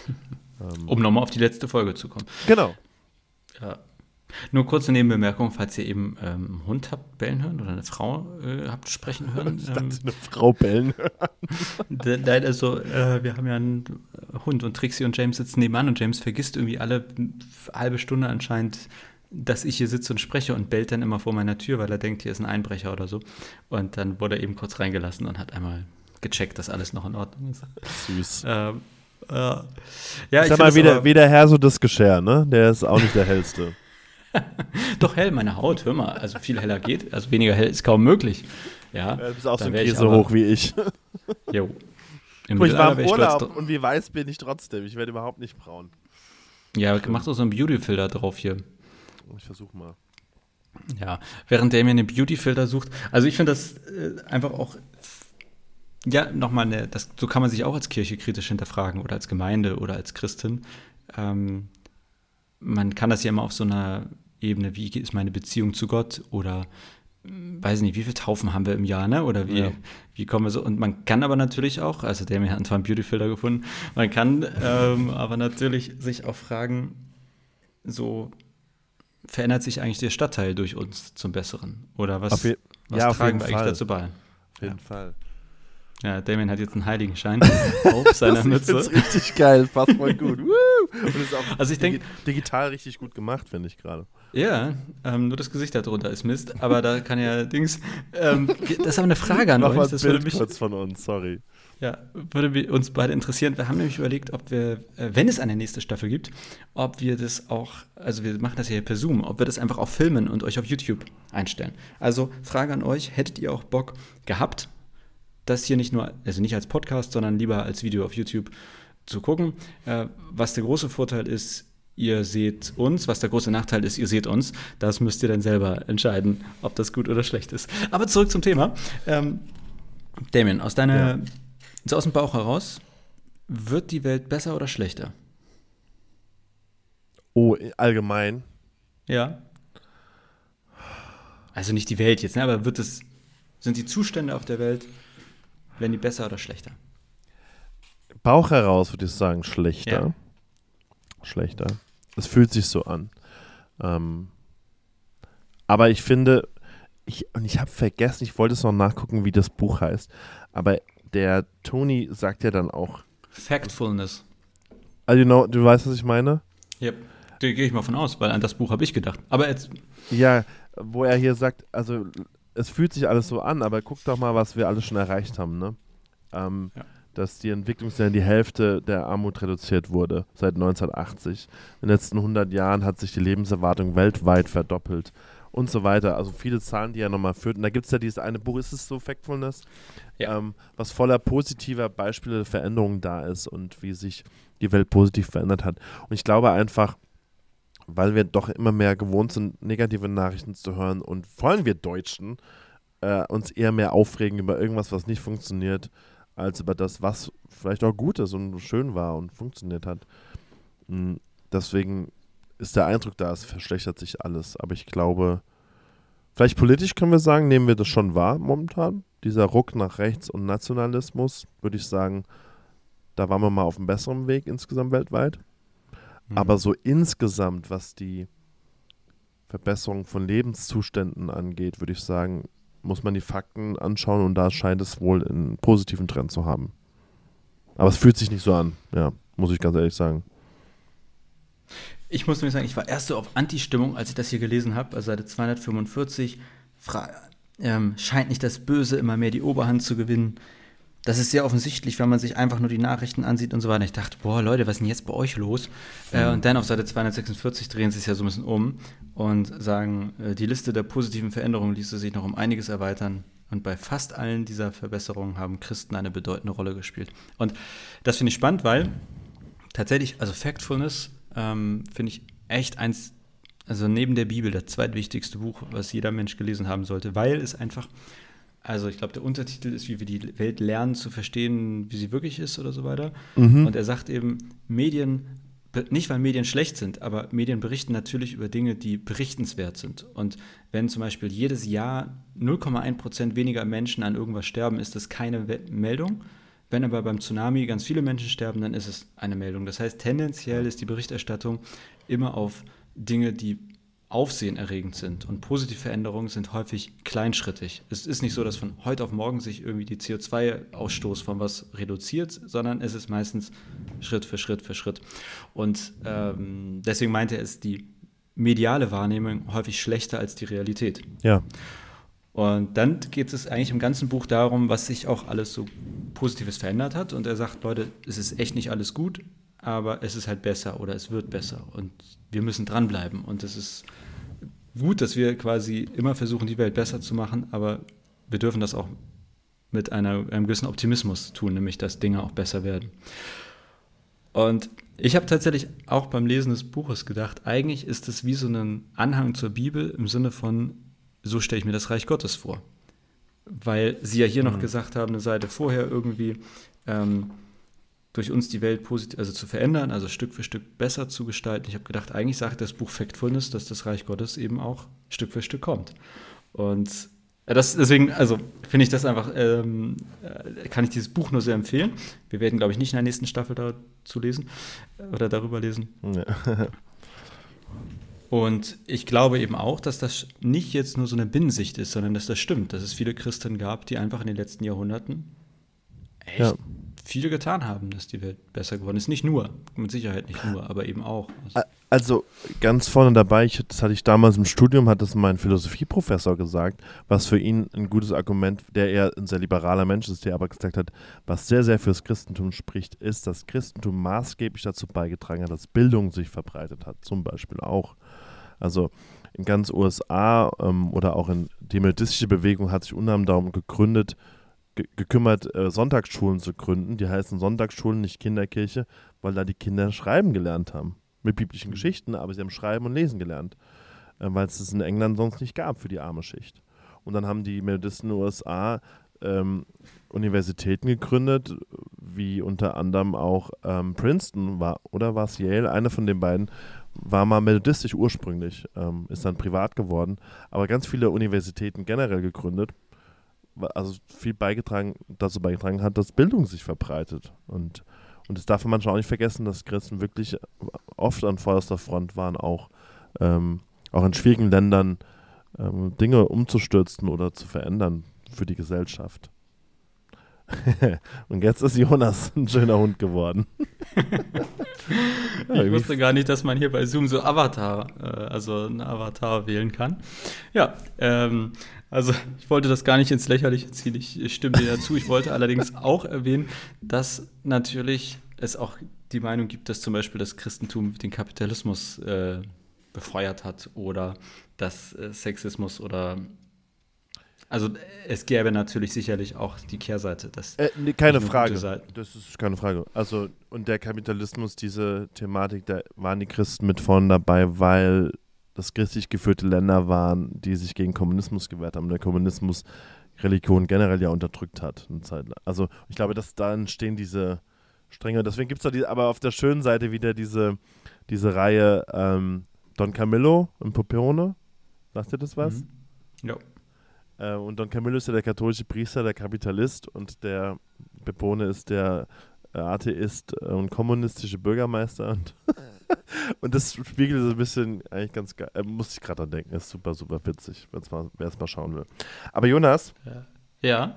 [0.61, 2.25] ähm, um nochmal auf die letzte Folge zu kommen.
[2.47, 2.75] Genau.
[3.61, 3.79] Ja.
[4.51, 8.27] Nur kurze Nebenbemerkung, falls ihr eben ähm, einen Hund habt bellen hören oder eine Frau
[8.43, 9.57] äh, habt sprechen hören.
[9.61, 11.11] Ich dachte, ähm, eine Frau bellen hören.
[12.23, 13.83] Nein, also äh, wir haben ja einen
[14.45, 17.05] Hund und Trixie und James sitzen nebenan und James vergisst irgendwie alle
[17.73, 18.89] halbe Stunde anscheinend,
[19.29, 21.97] dass ich hier sitze und spreche und bellt dann immer vor meiner Tür, weil er
[21.97, 23.21] denkt, hier ist ein Einbrecher oder so.
[23.69, 25.85] Und dann wurde er eben kurz reingelassen und hat einmal
[26.19, 27.63] gecheckt, dass alles noch in Ordnung ist.
[28.07, 28.43] Süß.
[28.45, 28.81] Ähm,
[29.29, 32.45] äh, ja, ich sag mal, wie der, wie der Herr so das Geschirr, ne?
[32.47, 33.73] Der ist auch nicht der hellste.
[34.99, 36.13] Doch hell, meine Haut, hör mal.
[36.13, 38.45] Also viel heller geht, also weniger hell ist kaum möglich.
[38.93, 40.73] Ja, du bist auch so ein Käse hoch wie ich.
[41.51, 41.69] Jo.
[42.47, 44.85] Im ich war im Urlaub und wie weiß bin ich trotzdem.
[44.85, 45.89] Ich werde überhaupt nicht braun.
[46.75, 48.57] Ja, mach doch so einen Beauty-Filter drauf hier.
[49.37, 49.95] Ich versuch mal.
[50.99, 52.89] Ja, während der mir einen Beauty-Filter sucht.
[53.11, 54.75] Also ich finde das äh, einfach auch
[56.05, 59.27] ja, nochmal, eine, das, so kann man sich auch als Kirche kritisch hinterfragen oder als
[59.27, 60.61] Gemeinde oder als Christin.
[61.15, 61.69] Ähm,
[62.59, 64.07] man kann das ja immer auf so einer
[64.39, 66.65] Ebene, wie ist meine Beziehung zu Gott oder
[67.23, 69.23] hm, weiß nicht, wie viele Taufen haben wir im Jahr, ne?
[69.23, 69.71] Oder wie, ja.
[70.15, 70.63] wie kommen wir so?
[70.63, 74.45] Und man kann aber natürlich auch, also der hat zwar einen Beautyfilter gefunden, man kann
[74.61, 76.95] ähm, aber natürlich sich auch fragen,
[77.83, 78.31] so
[79.25, 81.87] verändert sich eigentlich der Stadtteil durch uns zum Besseren?
[81.95, 82.57] Oder was, je,
[82.89, 84.05] was ja, tragen wir eigentlich dazu bei?
[84.05, 84.83] Auf jeden ja.
[84.83, 85.13] Fall.
[86.03, 87.41] Ja, Damien hat jetzt einen Heiligenschein
[87.83, 88.73] auf seiner Mütze.
[88.73, 90.39] Das ist richtig geil, passt voll gut.
[90.91, 94.07] Und ist auch also ich denke digital richtig gut gemacht, finde ich gerade.
[94.33, 97.79] Ja, ähm, nur das Gesicht darunter ist Mist, aber da kann ja Dings.
[98.13, 98.47] Ähm,
[98.79, 99.89] das ist aber eine Frage an Mach euch.
[99.89, 101.39] Das Bild würde mich kurz von uns, sorry.
[101.79, 103.57] Ja, würde uns beide interessieren.
[103.57, 106.31] Wir haben nämlich überlegt, ob wir, äh, wenn es eine nächste Staffel gibt,
[106.73, 109.77] ob wir das auch, also wir machen das hier per Zoom, ob wir das einfach
[109.77, 111.73] auch filmen und euch auf YouTube einstellen.
[111.99, 113.93] Also Frage an euch, hättet ihr auch Bock
[114.25, 114.69] gehabt,
[115.45, 118.51] das hier nicht nur, also nicht als Podcast, sondern lieber als Video auf YouTube
[119.05, 119.53] zu gucken.
[119.85, 123.07] Äh, was der große Vorteil ist, ihr seht uns.
[123.07, 124.53] Was der große Nachteil ist, ihr seht uns.
[124.79, 127.69] Das müsst ihr dann selber entscheiden, ob das gut oder schlecht ist.
[127.91, 128.73] Aber zurück zum Thema.
[129.07, 129.39] Ähm,
[130.31, 131.19] Damien, aus deiner, ja.
[131.85, 132.79] so aus dem Bauch heraus,
[133.47, 135.13] wird die Welt besser oder schlechter?
[137.33, 138.43] Oh, allgemein.
[139.07, 139.41] Ja.
[141.53, 142.43] Also nicht die Welt jetzt, ne?
[142.43, 143.01] aber wird es,
[143.59, 144.85] sind die Zustände auf der Welt
[145.81, 146.71] werden die besser oder schlechter?
[148.23, 149.91] Bauch heraus würde ich sagen, schlechter.
[149.91, 150.13] Ja.
[151.23, 151.67] Schlechter.
[152.15, 153.09] Es fühlt sich so an.
[153.81, 154.29] Ähm,
[155.67, 156.47] aber ich finde,
[157.05, 160.11] ich, und ich habe vergessen, ich wollte es noch nachgucken, wie das Buch heißt.
[160.51, 160.79] Aber
[161.13, 162.99] der Tony sagt ja dann auch.
[163.29, 164.23] Factfulness.
[165.05, 166.41] Also, you know, du weißt, was ich meine?
[166.81, 166.95] Yep.
[167.39, 169.19] Da gehe ich mal von aus, weil an das Buch habe ich gedacht.
[169.29, 169.69] Aber jetzt.
[170.11, 170.45] Ja,
[170.77, 172.05] wo er hier sagt, also
[172.53, 175.39] es fühlt sich alles so an, aber guck doch mal, was wir alles schon erreicht
[175.39, 175.75] haben, ne?
[176.33, 176.83] Ähm, ja.
[177.13, 181.47] Dass die Entwicklungsländer die Hälfte der Armut reduziert wurde seit 1980.
[181.81, 185.11] In den letzten 100 Jahren hat sich die Lebenserwartung weltweit verdoppelt
[185.51, 186.15] und so weiter.
[186.15, 187.57] Also viele Zahlen, die er nochmal führt.
[187.57, 189.63] Und da gibt es ja dieses eine Buch, ist es so Factfulness,
[190.17, 190.37] ja.
[190.37, 194.23] ähm, was voller positiver Beispiele der Veränderungen da ist und wie sich
[194.61, 195.79] die Welt positiv verändert hat.
[196.07, 196.97] Und ich glaube einfach,
[197.95, 201.75] weil wir doch immer mehr gewohnt sind, negative Nachrichten zu hören und vor allem wir
[201.75, 202.37] Deutschen
[203.01, 205.89] äh, uns eher mehr aufregen über irgendwas, was nicht funktioniert,
[206.35, 210.05] als über das, was vielleicht auch gut ist und schön war und funktioniert hat.
[210.87, 211.19] Hm,
[211.51, 212.11] deswegen
[212.57, 214.55] ist der Eindruck da, es verschlechtert sich alles.
[214.57, 215.41] Aber ich glaube,
[216.35, 219.03] vielleicht politisch können wir sagen, nehmen wir das schon wahr momentan.
[219.23, 222.23] Dieser Ruck nach rechts und Nationalismus, würde ich sagen,
[223.15, 225.39] da waren wir mal auf einem besseren Weg insgesamt weltweit.
[226.31, 226.37] Mhm.
[226.37, 228.27] Aber so insgesamt, was die
[229.49, 232.47] Verbesserung von Lebenszuständen angeht, würde ich sagen,
[232.83, 236.71] muss man die Fakten anschauen und da scheint es wohl einen positiven Trend zu haben.
[237.75, 240.23] Aber es fühlt sich nicht so an, ja, muss ich ganz ehrlich sagen.
[242.09, 244.75] Ich muss nämlich sagen, ich war erst so auf Anti-Stimmung, als ich das hier gelesen
[244.75, 246.39] habe, also Seite 245.
[247.59, 250.39] Ähm, scheint nicht das Böse immer mehr die Oberhand zu gewinnen
[251.03, 253.83] das ist sehr offensichtlich, wenn man sich einfach nur die Nachrichten ansieht und so weiter.
[253.83, 255.69] Ich dachte, boah, Leute, was ist denn jetzt bei euch los?
[256.11, 256.19] Mhm.
[256.19, 258.77] Äh, und dann auf Seite 246 drehen sie es ja so ein bisschen um
[259.15, 263.23] und sagen, äh, die Liste der positiven Veränderungen ließe sich noch um einiges erweitern.
[263.49, 267.09] Und bei fast allen dieser Verbesserungen haben Christen eine bedeutende Rolle gespielt.
[267.37, 267.53] Und
[268.03, 268.89] das finde ich spannend, weil
[269.73, 273.13] tatsächlich, also Factfulness ähm, finde ich echt eins,
[273.67, 277.55] also neben der Bibel das zweitwichtigste Buch, was jeder Mensch gelesen haben sollte, weil es
[277.55, 277.87] einfach
[278.63, 282.11] also ich glaube, der Untertitel ist, wie wir die Welt lernen zu verstehen, wie sie
[282.11, 283.11] wirklich ist oder so weiter.
[283.35, 283.65] Mhm.
[283.65, 285.25] Und er sagt eben, Medien
[285.89, 290.05] nicht weil Medien schlecht sind, aber Medien berichten natürlich über Dinge, die berichtenswert sind.
[290.13, 290.37] Und
[290.71, 295.45] wenn zum Beispiel jedes Jahr 0,1 Prozent weniger Menschen an irgendwas sterben, ist das keine
[295.69, 296.23] Meldung.
[296.69, 299.65] Wenn aber beim Tsunami ganz viele Menschen sterben, dann ist es eine Meldung.
[299.65, 301.59] Das heißt, tendenziell ist die Berichterstattung
[302.07, 302.63] immer auf
[302.95, 303.59] Dinge, die
[304.11, 305.25] aufsehenerregend sind.
[305.25, 307.81] Und positive Veränderungen sind häufig kleinschrittig.
[307.89, 311.67] Es ist nicht so, dass von heute auf morgen sich irgendwie die CO2-Ausstoß von was
[311.73, 313.51] reduziert, sondern es ist meistens
[314.01, 315.01] Schritt für Schritt für Schritt.
[315.53, 317.87] Und ähm, deswegen meinte er, ist die
[318.35, 321.01] mediale Wahrnehmung häufig schlechter als die Realität.
[321.23, 321.43] Ja.
[322.33, 325.65] Und dann geht es eigentlich im ganzen Buch darum, was sich auch alles so
[326.13, 327.13] Positives verändert hat.
[327.13, 329.21] Und er sagt, Leute, es ist echt nicht alles gut,
[329.61, 331.63] aber es ist halt besser oder es wird besser.
[331.71, 331.91] Und
[332.31, 333.23] wir müssen dranbleiben.
[333.23, 333.83] Und es ist
[334.77, 337.81] gut, dass wir quasi immer versuchen, die Welt besser zu machen, aber
[338.29, 338.87] wir dürfen das auch
[339.71, 342.89] mit einer, einem gewissen Optimismus tun, nämlich dass Dinge auch besser werden.
[344.33, 348.47] Und ich habe tatsächlich auch beim Lesen des Buches gedacht, eigentlich ist es wie so
[348.47, 350.75] ein Anhang zur Bibel im Sinne von,
[351.23, 352.61] so stelle ich mir das Reich Gottes vor.
[353.45, 354.51] Weil sie ja hier mhm.
[354.51, 356.37] noch gesagt haben, eine Seite vorher irgendwie,
[356.87, 357.31] ähm,
[358.13, 361.67] durch uns die Welt positiv, also zu verändern, also Stück für Stück besser zu gestalten.
[361.69, 365.31] Ich habe gedacht, eigentlich sagt das Buch Factfulness, dass das Reich Gottes eben auch Stück
[365.31, 365.93] für Stück kommt.
[366.51, 366.89] Und
[367.45, 371.41] äh, das, deswegen, also finde ich das einfach, ähm, äh, kann ich dieses Buch nur
[371.41, 371.93] sehr empfehlen.
[372.29, 374.49] Wir werden, glaube ich, nicht in der nächsten Staffel dazu lesen
[374.97, 375.89] äh, oder darüber lesen.
[376.03, 376.67] Ja.
[378.29, 382.13] Und ich glaube eben auch, dass das nicht jetzt nur so eine Binnensicht ist, sondern
[382.13, 385.35] dass das stimmt, dass es viele Christen gab, die einfach in den letzten Jahrhunderten
[386.25, 386.53] echt ja
[387.11, 389.09] viel getan haben, dass die Welt besser geworden ist.
[389.09, 391.27] Nicht nur, mit Sicherheit nicht nur, aber eben auch.
[391.53, 392.25] Also, also
[392.61, 396.81] ganz vorne dabei, ich, das hatte ich damals im Studium, hat das mein Philosophieprofessor gesagt,
[397.09, 400.47] was für ihn ein gutes Argument, der eher ein sehr liberaler Mensch ist, der aber
[400.47, 400.91] gesagt hat,
[401.25, 406.11] was sehr, sehr fürs Christentum spricht, ist, dass Christentum maßgeblich dazu beigetragen hat, dass Bildung
[406.11, 407.97] sich verbreitet hat, zum Beispiel auch.
[408.57, 408.89] Also
[409.33, 414.15] in ganz USA ähm, oder auch in die methodistische Bewegung hat sich unheimlich darum gegründet,
[414.75, 416.97] gekümmert, äh, Sonntagsschulen zu gründen.
[416.97, 418.85] Die heißen Sonntagsschulen, nicht Kinderkirche,
[419.21, 420.95] weil da die Kinder schreiben gelernt haben.
[421.23, 421.73] Mit biblischen mhm.
[421.73, 423.57] Geschichten, aber sie haben schreiben und lesen gelernt.
[424.19, 426.61] Äh, weil es es in England sonst nicht gab für die arme Schicht.
[427.03, 428.79] Und dann haben die Methodisten in den USA
[429.21, 429.65] ähm,
[430.09, 431.55] Universitäten gegründet,
[431.97, 435.71] wie unter anderem auch ähm, Princeton war, oder war es Yale?
[435.71, 436.49] Eine von den beiden
[436.93, 440.17] war mal methodistisch ursprünglich, ähm, ist dann privat geworden,
[440.49, 442.71] aber ganz viele Universitäten generell gegründet
[443.73, 447.33] also viel beigetragen, dazu beigetragen hat, dass Bildung sich verbreitet.
[447.47, 447.83] Und,
[448.27, 450.37] und das darf man manchmal auch nicht vergessen, dass Christen wirklich
[450.97, 452.69] oft an vorderster Front waren, auch,
[453.19, 453.61] ähm,
[453.91, 454.97] auch in schwierigen Ländern
[455.57, 459.29] ähm, Dinge umzustürzen oder zu verändern für die Gesellschaft.
[461.29, 463.47] und jetzt ist Jonas ein schöner Hund geworden.
[465.53, 469.47] ich wusste gar nicht, dass man hier bei Zoom so Avatar, äh, also einen Avatar
[469.47, 469.97] wählen kann.
[470.53, 471.53] Ja, ähm,
[471.91, 474.95] also ich wollte das gar nicht ins Lächerliche ziehen, ich stimme dir dazu.
[474.95, 476.47] Ich wollte allerdings auch erwähnen,
[476.81, 478.77] dass natürlich es auch
[479.11, 482.41] die Meinung gibt, dass zum Beispiel das Christentum den Kapitalismus äh,
[482.93, 484.15] befeuert hat oder
[484.57, 486.17] dass äh, Sexismus oder
[487.49, 487.67] also
[488.07, 490.29] es gäbe natürlich sicherlich auch die Kehrseite.
[490.29, 491.81] Dass äh, nee, keine Frage.
[491.93, 492.85] Das ist keine Frage.
[492.93, 498.11] Also und der Kapitalismus, diese Thematik, da waren die Christen mit vorne dabei, weil
[498.61, 501.89] das christlich geführte Länder waren, die sich gegen Kommunismus gewehrt haben.
[501.89, 502.63] Der Kommunismus
[503.19, 504.87] Religion generell ja unterdrückt hat.
[504.89, 505.37] Eine Zeit lang.
[505.45, 507.41] Also ich glaube, dass da entstehen diese
[507.89, 508.21] Stränge.
[508.21, 510.57] Deswegen gibt es da die, aber auf der schönen Seite wieder diese,
[511.09, 512.43] diese Reihe ähm,
[512.77, 514.35] Don Camillo und Popeone.
[514.93, 515.61] Sagt ihr das was?
[516.23, 516.29] Mhm.
[516.29, 516.37] Ja.
[517.17, 520.57] Äh, und Don Camillo ist ja der katholische Priester, der Kapitalist und der
[521.03, 522.07] Pepone ist der
[522.53, 525.09] äh, Atheist und kommunistische Bürgermeister.
[525.09, 525.35] Und
[526.41, 528.49] Und das spiegelt so ein bisschen eigentlich ganz geil.
[528.53, 529.53] Äh, muss ich gerade dran denken.
[529.53, 531.85] Ist super, super witzig, wer es mal schauen will.
[532.33, 532.93] Aber Jonas.
[533.05, 533.25] Ja.
[533.61, 533.95] ja.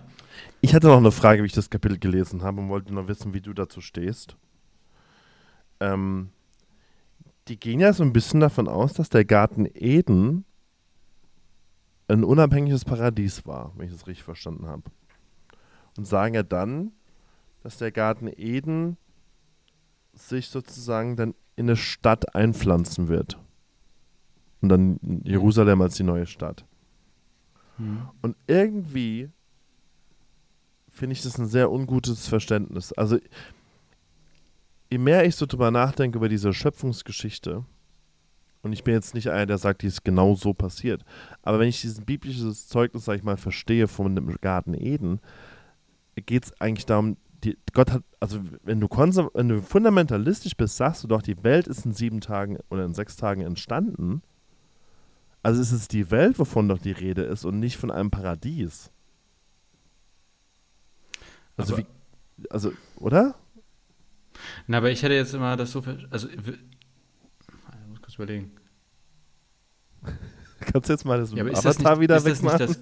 [0.60, 3.34] Ich hatte noch eine Frage, wie ich das Kapitel gelesen habe und wollte noch wissen,
[3.34, 4.36] wie du dazu stehst.
[5.80, 6.30] Ähm,
[7.48, 10.44] die gehen ja so ein bisschen davon aus, dass der Garten Eden
[12.08, 14.82] ein unabhängiges Paradies war, wenn ich das richtig verstanden habe.
[15.96, 16.92] Und sagen ja dann,
[17.62, 18.96] dass der Garten Eden
[20.12, 23.38] sich sozusagen dann in eine Stadt einpflanzen wird.
[24.60, 26.64] Und dann Jerusalem als die neue Stadt.
[27.76, 28.08] Hm.
[28.22, 29.30] Und irgendwie
[30.90, 32.92] finde ich das ein sehr ungutes Verständnis.
[32.92, 33.18] Also,
[34.90, 37.64] je mehr ich so drüber nachdenke über diese Schöpfungsgeschichte,
[38.62, 41.04] und ich bin jetzt nicht einer, der sagt, die ist genau so passiert,
[41.42, 45.20] aber wenn ich dieses biblische Zeugnis, sag ich mal, verstehe von dem Garten Eden,
[46.14, 51.04] geht es eigentlich darum, die, Gott hat, also wenn du, wenn du fundamentalistisch bist, sagst
[51.04, 54.22] du doch, die Welt ist in sieben Tagen oder in sechs Tagen entstanden.
[55.42, 58.90] Also ist es die Welt, wovon doch die Rede ist und nicht von einem Paradies.
[61.56, 63.34] Also Aber- wie, also, oder?
[64.66, 65.82] Na, aber ich hätte jetzt immer das so.
[66.10, 68.50] Also, ich muss kurz überlegen.
[70.72, 72.76] Kannst du jetzt mal das Ja, Avatar nicht, wieder wegmachen?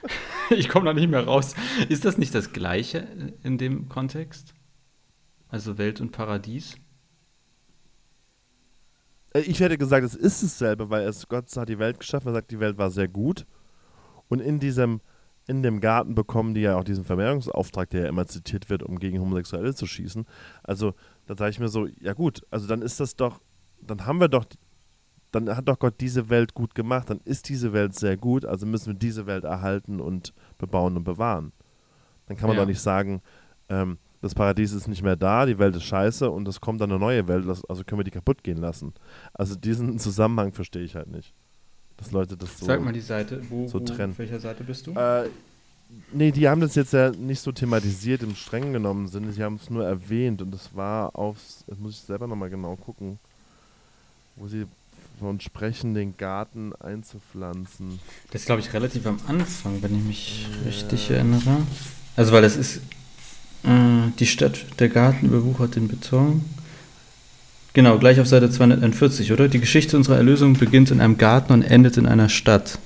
[0.50, 1.54] Ich komme da nicht mehr raus.
[1.88, 3.06] Ist das nicht das Gleiche
[3.42, 4.54] in dem Kontext?
[5.48, 6.76] Also Welt und Paradies?
[9.34, 12.34] Äh, Ich hätte gesagt, es ist dasselbe, weil es Gott hat die Welt geschaffen, er
[12.34, 13.46] sagt, die Welt war sehr gut.
[14.28, 15.00] Und in diesem,
[15.46, 18.98] in dem Garten bekommen die ja auch diesen Vermehrungsauftrag, der ja immer zitiert wird, um
[18.98, 20.26] gegen Homosexuelle zu schießen.
[20.62, 20.94] Also,
[21.26, 23.40] da sage ich mir so, ja gut, also dann ist das doch,
[23.80, 24.44] dann haben wir doch,
[25.32, 28.64] dann hat doch Gott diese Welt gut gemacht, dann ist diese Welt sehr gut, also
[28.66, 31.52] müssen wir diese Welt erhalten und bebauen und bewahren.
[32.26, 32.62] Dann kann man Ja.
[32.62, 33.20] doch nicht sagen,
[33.68, 36.90] ähm, das Paradies ist nicht mehr da, die Welt ist scheiße und es kommt dann
[36.90, 38.92] eine neue Welt, das- also können wir die kaputt gehen lassen.
[39.32, 41.32] Also diesen Zusammenhang verstehe ich halt nicht.
[41.98, 42.66] Dass Leute das so.
[42.66, 43.42] Sag mal die Seite.
[43.48, 44.12] Wo, so trennen.
[44.12, 44.92] auf welcher Seite bist du?
[44.92, 45.28] Äh,
[46.12, 49.32] nee, die haben das jetzt ja nicht so thematisiert im streng genommen Sinne.
[49.32, 51.64] Sie haben es nur erwähnt und es war aufs.
[51.66, 53.18] Jetzt muss ich selber nochmal genau gucken,
[54.36, 54.66] wo sie
[55.18, 58.00] von sprechen, den Garten einzupflanzen.
[58.30, 61.58] Das ist, glaube ich, relativ am Anfang, wenn ich mich richtig erinnere.
[62.16, 62.78] Also, weil das ist
[63.64, 66.44] äh, die Stadt, der Garten überwuchert den Beton.
[67.74, 69.48] Genau, gleich auf Seite 241, oder?
[69.48, 72.78] Die Geschichte unserer Erlösung beginnt in einem Garten und endet in einer Stadt.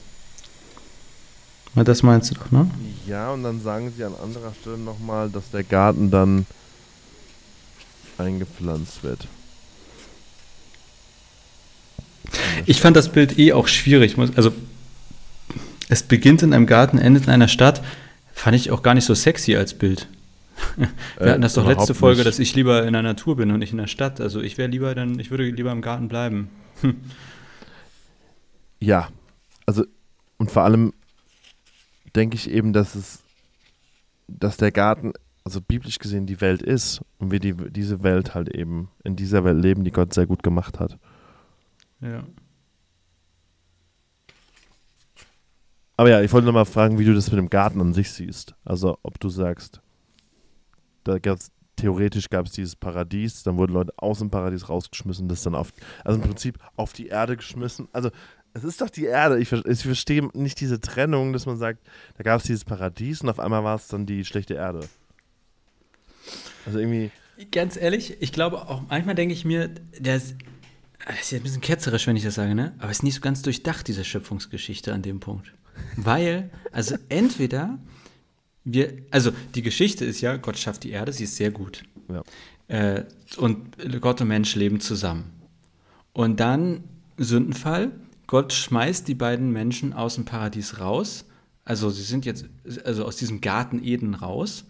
[1.75, 2.71] Na, das meinst du doch, ne?
[3.07, 6.47] Ja, und dann sagen sie an anderer Stelle nochmal, dass der Garten dann
[8.19, 9.27] eingepflanzt wird.
[12.67, 14.17] Ich fand das Bild eh auch schwierig.
[14.37, 14.53] Also,
[15.89, 17.83] es beginnt in einem Garten, endet in einer Stadt.
[18.33, 20.09] Fand ich auch gar nicht so sexy als Bild.
[21.19, 22.29] Wir hatten das doch letzte Äh, Folge, nicht.
[22.29, 24.21] dass ich lieber in der Natur bin und nicht in der Stadt.
[24.21, 26.49] Also ich wäre lieber dann, ich würde lieber im Garten bleiben.
[28.81, 29.09] Ja,
[29.65, 29.85] also
[30.39, 30.93] und vor allem
[32.17, 33.21] denke ich eben, dass es,
[34.27, 35.13] dass der Garten,
[35.45, 39.45] also biblisch gesehen, die Welt ist und wir die, diese Welt halt eben in dieser
[39.45, 40.99] Welt leben, die Gott sehr gut gemacht hat.
[42.03, 42.25] Ja.
[45.97, 48.55] Aber ja, ich wollte nochmal fragen, wie du das mit dem Garten an sich siehst.
[48.65, 49.81] Also ob du sagst,
[51.05, 55.43] da gab's theoretisch gab es dieses Paradies, dann wurden Leute aus dem Paradies rausgeschmissen, das
[55.43, 55.73] dann auf,
[56.05, 57.89] also im Prinzip auf die Erde geschmissen.
[57.93, 58.11] Also
[58.53, 59.39] es ist doch die Erde.
[59.39, 61.81] Ich, ich verstehe nicht diese Trennung, dass man sagt,
[62.17, 64.89] da gab es dieses Paradies und auf einmal war es dann die schlechte Erde.
[66.67, 67.11] Also irgendwie,
[67.51, 70.37] Ganz ehrlich, ich glaube auch, manchmal denke ich mir, der ist,
[71.07, 72.75] das ist jetzt ein bisschen ketzerisch, wenn ich das sage, ne?
[72.79, 75.53] Aber es ist nicht so ganz durchdacht, diese Schöpfungsgeschichte an dem Punkt.
[75.97, 77.79] Weil, also entweder
[78.65, 81.83] wir, also die Geschichte ist ja, Gott schafft die Erde, sie ist sehr gut.
[82.09, 82.23] ja.
[82.69, 83.05] Äh,
[83.37, 85.33] und Gott und Mensch leben zusammen.
[86.13, 86.85] Und dann
[87.17, 87.93] Sündenfall.
[88.27, 91.27] Gott schmeißt die beiden Menschen aus dem Paradies raus.
[91.65, 92.47] Also sie sind jetzt
[92.85, 94.65] also aus diesem Garten Eden raus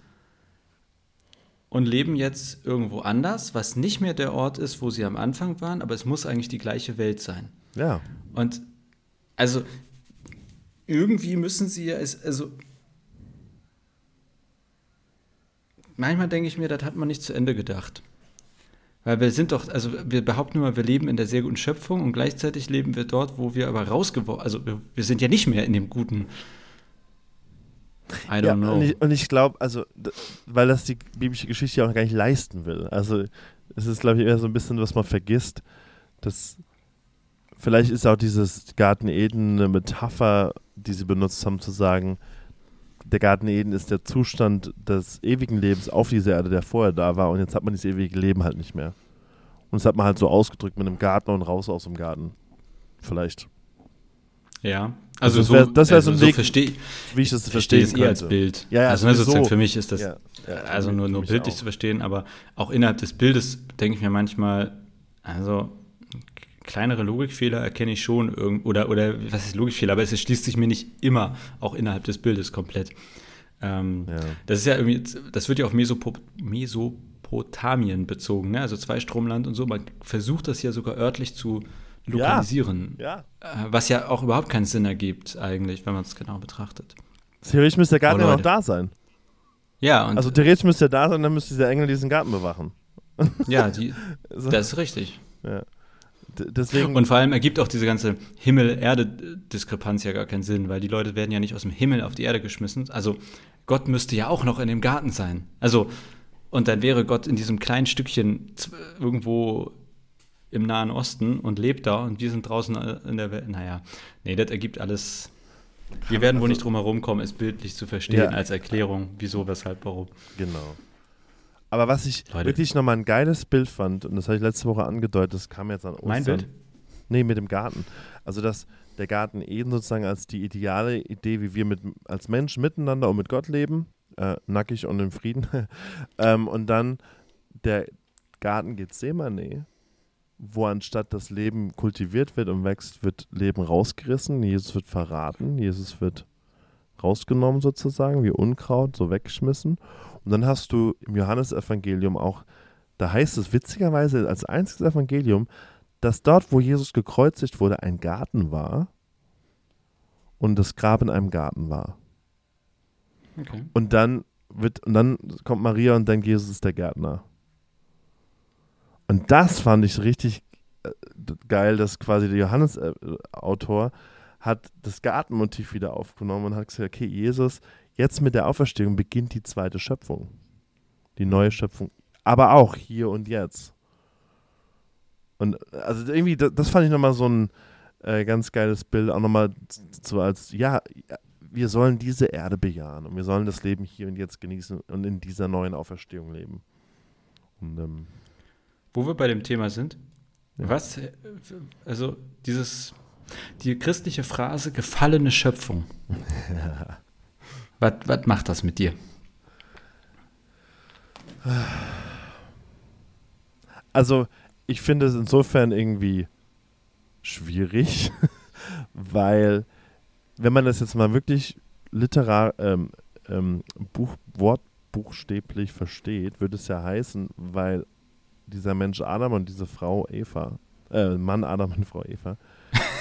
[1.72, 5.62] und leben jetzt irgendwo anders, was nicht mehr der Ort ist, wo sie am Anfang
[5.62, 7.48] waren, aber es muss eigentlich die gleiche Welt sein.
[7.74, 8.02] Ja.
[8.34, 8.60] Und
[9.36, 9.62] also
[10.86, 12.52] irgendwie müssen sie ja, es, also
[15.96, 18.02] manchmal denke ich mir, das hat man nicht zu Ende gedacht.
[19.04, 22.02] Weil wir sind doch, also wir behaupten immer, wir leben in der sehr guten Schöpfung
[22.02, 25.46] und gleichzeitig leben wir dort, wo wir aber rausgeworfen, also wir, wir sind ja nicht
[25.46, 26.26] mehr in dem guten.
[28.28, 28.74] I don't ja, know.
[28.74, 29.84] Und ich, ich glaube, also,
[30.46, 32.86] weil das die biblische Geschichte ja auch gar nicht leisten will.
[32.88, 33.24] Also,
[33.76, 35.62] es ist, glaube ich, eher so ein bisschen, was man vergisst,
[36.20, 36.56] dass
[37.56, 42.18] vielleicht ist auch dieses Garten Eden eine Metapher, die sie benutzt haben, zu sagen,
[43.04, 47.16] der Garten Eden ist der Zustand des ewigen Lebens auf dieser Erde, der vorher da
[47.16, 48.94] war, und jetzt hat man dieses ewige Leben halt nicht mehr.
[49.70, 52.32] Und das hat man halt so ausgedrückt mit einem Garten und raus aus dem Garten.
[53.00, 53.48] Vielleicht.
[54.62, 56.72] ja, Also also, das so, wär- das wär so also ein so Weg, verstehe
[57.14, 58.28] Wie ich das verstehe verstehen es eh als.
[58.28, 58.66] Bild.
[58.70, 59.48] Ja, ja, also ne, sozusagen sowieso.
[59.50, 60.16] für mich ist das Ja,
[60.48, 61.58] ja, also nur, nur bildlich auch.
[61.58, 62.24] zu verstehen, aber
[62.56, 64.76] auch innerhalb des Bildes denke ich mir manchmal,
[65.22, 65.70] also
[66.64, 70.56] kleinere Logikfehler erkenne ich schon irgend oder oder was ist Logikfehler, aber es schließt sich
[70.56, 72.90] mir nicht immer auch innerhalb des Bildes komplett.
[73.60, 74.16] Ähm, Ja.
[74.46, 78.60] Das ist ja irgendwie, das wird ja auf Mesopo Mesopotamien bezogen, ne?
[78.60, 79.66] also Zweistromland und so.
[79.66, 81.62] Man versucht das ja sogar örtlich zu
[82.06, 83.24] lokalisieren, Ja.
[83.40, 86.94] äh, was ja auch überhaupt keinen Sinn ergibt eigentlich, wenn man es genau betrachtet.
[87.42, 88.90] Theoretisch müsste der Garten Oh, ja noch da sein.
[89.80, 92.72] Ja, und Also theoretisch müsste er da sein, dann müsste dieser Engel diesen Garten bewachen.
[93.48, 93.92] ja, die,
[94.34, 95.20] So, das ist richtig.
[95.42, 95.62] ja.
[96.38, 100.88] Deswegen, Und vor allem ergibt auch diese ganze Himmel-Erde-Diskrepanz ja gar keinen Sinn, weil die
[100.88, 102.88] Leute werden ja nicht aus dem Himmel auf die Erde geschmissen.
[102.90, 103.16] Also
[103.66, 105.46] Gott müsste ja auch noch in dem Garten sein.
[105.60, 105.90] Also
[106.50, 108.52] Und dann wäre Gott in diesem kleinen Stückchen
[109.00, 109.72] irgendwo
[110.52, 113.48] im Nahen Osten und lebt da und wir sind draußen in der Welt.
[113.48, 113.82] Naja,
[114.24, 115.30] nee, das ergibt alles.
[116.08, 118.28] Wir werden wohl also nicht drum herum kommen, es bildlich zu verstehen ja.
[118.28, 120.08] als Erklärung, wieso, weshalb, warum.
[120.38, 120.76] Genau.
[121.70, 122.46] Aber was ich Leute.
[122.46, 125.70] wirklich nochmal ein geiles Bild fand, und das habe ich letzte Woche angedeutet, das kam
[125.70, 126.08] jetzt an Ostern.
[126.08, 126.48] Mein Bild?
[127.08, 127.84] Nee, mit dem Garten.
[128.24, 128.66] Also, dass
[128.98, 133.16] der Garten Eden sozusagen als die ideale Idee, wie wir mit, als Menschen miteinander und
[133.16, 133.86] mit Gott leben,
[134.18, 135.46] äh, nackig und im Frieden.
[136.18, 136.98] ähm, und dann
[137.64, 137.86] der
[138.40, 139.66] Garten Gethsemane,
[140.44, 144.42] wo anstatt das Leben kultiviert wird und wächst, wird Leben rausgerissen.
[144.42, 146.26] Jesus wird verraten, Jesus wird
[147.00, 149.78] rausgenommen sozusagen, wie Unkraut, so weggeschmissen.
[150.24, 152.44] Und dann hast du im Johannesevangelium auch,
[152.98, 155.46] da heißt es witzigerweise als einziges Evangelium,
[156.00, 158.88] dass dort, wo Jesus gekreuzigt wurde, ein Garten war
[160.38, 161.96] und das Grab in einem Garten war.
[163.38, 163.62] Okay.
[163.74, 167.22] Und dann wird, und dann kommt Maria und denkt, Jesus ist der Gärtner.
[169.12, 170.42] Und das fand ich richtig
[170.84, 170.90] äh,
[171.46, 173.92] geil, dass quasi der Johannes-Autor
[174.40, 177.60] hat das Gartenmotiv wieder aufgenommen und hat gesagt, okay, Jesus,
[177.94, 180.30] jetzt mit der Auferstehung beginnt die zweite Schöpfung.
[181.18, 181.90] Die neue Schöpfung.
[182.24, 183.74] Aber auch hier und jetzt.
[185.36, 187.50] Und also irgendwie, das, das fand ich nochmal so ein
[187.98, 189.50] äh, ganz geiles Bild, auch nochmal
[190.02, 190.80] so als, ja,
[191.50, 195.04] wir sollen diese Erde bejahen und wir sollen das Leben hier und jetzt genießen und
[195.04, 196.62] in dieser neuen Auferstehung leben.
[197.60, 198.06] Und, ähm,
[198.94, 199.96] Wo wir bei dem Thema sind,
[200.58, 200.68] ja.
[200.68, 201.00] was,
[201.84, 202.16] also
[202.46, 202.94] dieses,
[203.62, 205.84] die christliche Phrase gefallene Schöpfung.
[207.80, 208.92] was, was macht das mit dir?
[213.92, 214.26] Also,
[214.66, 216.28] ich finde es insofern irgendwie
[217.22, 218.12] schwierig,
[218.94, 219.66] weil
[220.36, 221.56] wenn man das jetzt mal wirklich
[221.90, 222.90] literar, ähm,
[223.28, 223.62] ähm,
[223.92, 227.86] Buch, wortbuchstäblich versteht, würde es ja heißen, weil
[228.52, 230.58] dieser Mensch Adam und diese Frau Eva,
[230.90, 232.36] äh, Mann Adam und Frau Eva,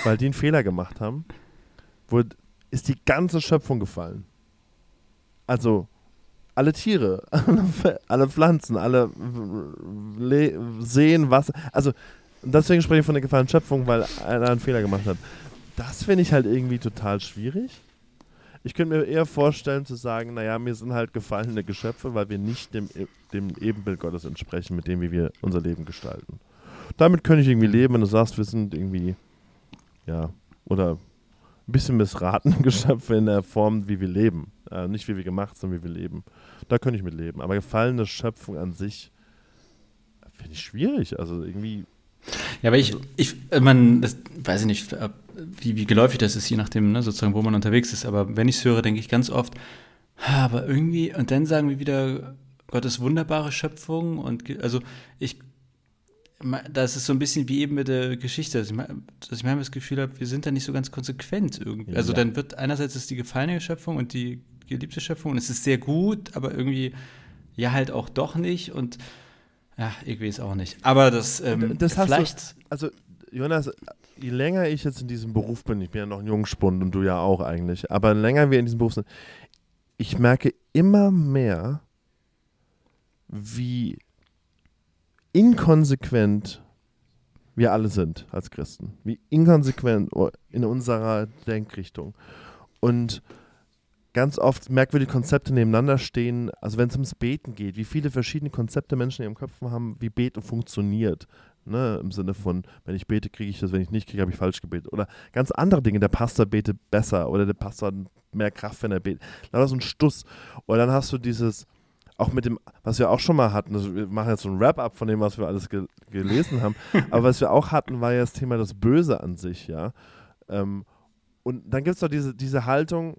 [0.03, 1.25] weil die einen Fehler gemacht haben,
[2.07, 2.35] wurde,
[2.69, 4.25] ist die ganze Schöpfung gefallen.
[5.47, 5.87] Also
[6.55, 7.23] alle Tiere,
[8.07, 9.09] alle Pflanzen, alle
[10.79, 11.53] Seen, Wasser.
[11.71, 11.93] Also
[12.43, 15.17] deswegen spreche ich von der gefallenen Schöpfung, weil einer einen Fehler gemacht hat.
[15.75, 17.81] Das finde ich halt irgendwie total schwierig.
[18.63, 22.37] Ich könnte mir eher vorstellen zu sagen, naja, mir sind halt gefallene Geschöpfe, weil wir
[22.37, 22.89] nicht dem,
[23.33, 26.39] dem Ebenbild Gottes entsprechen, mit dem wie wir unser Leben gestalten.
[26.97, 29.15] Damit könnte ich irgendwie leben, wenn du sagst, wir sind irgendwie,
[30.05, 30.29] ja,
[30.65, 34.51] oder ein bisschen missraten Geschöpfe in der Form, wie wir leben.
[34.69, 36.23] Äh, nicht wie wir gemacht sind, wie wir leben.
[36.67, 37.41] Da könnte ich mit leben.
[37.41, 39.11] Aber gefallene Schöpfung an sich
[40.33, 41.19] finde ich schwierig.
[41.19, 41.85] Also irgendwie
[42.61, 44.93] ja, aber ich, ich äh, man, das, weiß ich nicht,
[45.35, 48.05] wie, wie geläufig das ist, je nachdem, ne, sozusagen, wo man unterwegs ist.
[48.05, 49.53] Aber wenn ich es höre, denke ich ganz oft,
[50.15, 52.35] aber irgendwie, und dann sagen wir wieder,
[52.67, 54.79] Gottes wunderbare Schöpfung und also
[55.19, 55.39] ich,
[56.71, 59.57] das ist so ein bisschen wie eben mit der Geschichte, dass ich, dass ich manchmal
[59.57, 61.95] das Gefühl habe, wir sind da nicht so ganz konsequent irgendwie.
[61.95, 65.65] Also dann wird einerseits ist die gefallene Schöpfung und die geliebte Schöpfung und es ist
[65.65, 66.93] sehr gut, aber irgendwie
[67.55, 68.97] ja halt auch doch nicht und
[69.77, 70.77] ja, ich weiß auch nicht.
[70.81, 72.51] Aber das, ähm, das vielleicht.
[72.51, 72.89] Du, also,
[73.31, 73.69] Jonas,
[74.21, 76.91] je länger ich jetzt in diesem Beruf bin, ich bin ja noch ein Jungspund und
[76.91, 79.07] du ja auch eigentlich, aber länger wir in diesem Beruf sind,
[79.97, 81.81] ich merke immer mehr,
[83.27, 83.97] wie
[85.33, 86.61] inkonsequent
[87.55, 88.97] wir alle sind als Christen.
[89.03, 90.09] Wie inkonsequent
[90.49, 92.15] in unserer Denkrichtung.
[92.79, 93.21] Und
[94.13, 96.49] ganz oft merkwürdige Konzepte nebeneinander stehen.
[96.61, 99.95] Also wenn es ums Beten geht, wie viele verschiedene Konzepte Menschen in ihrem Kopf haben,
[99.99, 101.27] wie Beten funktioniert.
[101.63, 104.31] Ne, Im Sinne von, wenn ich bete, kriege ich das, wenn ich nicht kriege, habe
[104.31, 104.91] ich falsch gebetet.
[104.91, 107.95] Oder ganz andere Dinge, der Pastor betet besser oder der Pastor hat
[108.33, 109.21] mehr Kraft, wenn er betet.
[109.51, 110.25] Dann so ein Stuss.
[110.65, 111.67] Oder dann hast du dieses,
[112.17, 114.59] auch mit dem, was wir auch schon mal hatten, also wir machen jetzt so ein
[114.59, 116.75] Wrap-up von dem, was wir alles ge gelesen haben,
[117.09, 119.93] aber was wir auch hatten, war ja das Thema das Böse an sich, ja.
[120.49, 120.85] Ähm,
[121.43, 123.17] und dann gibt es doch diese, diese Haltung,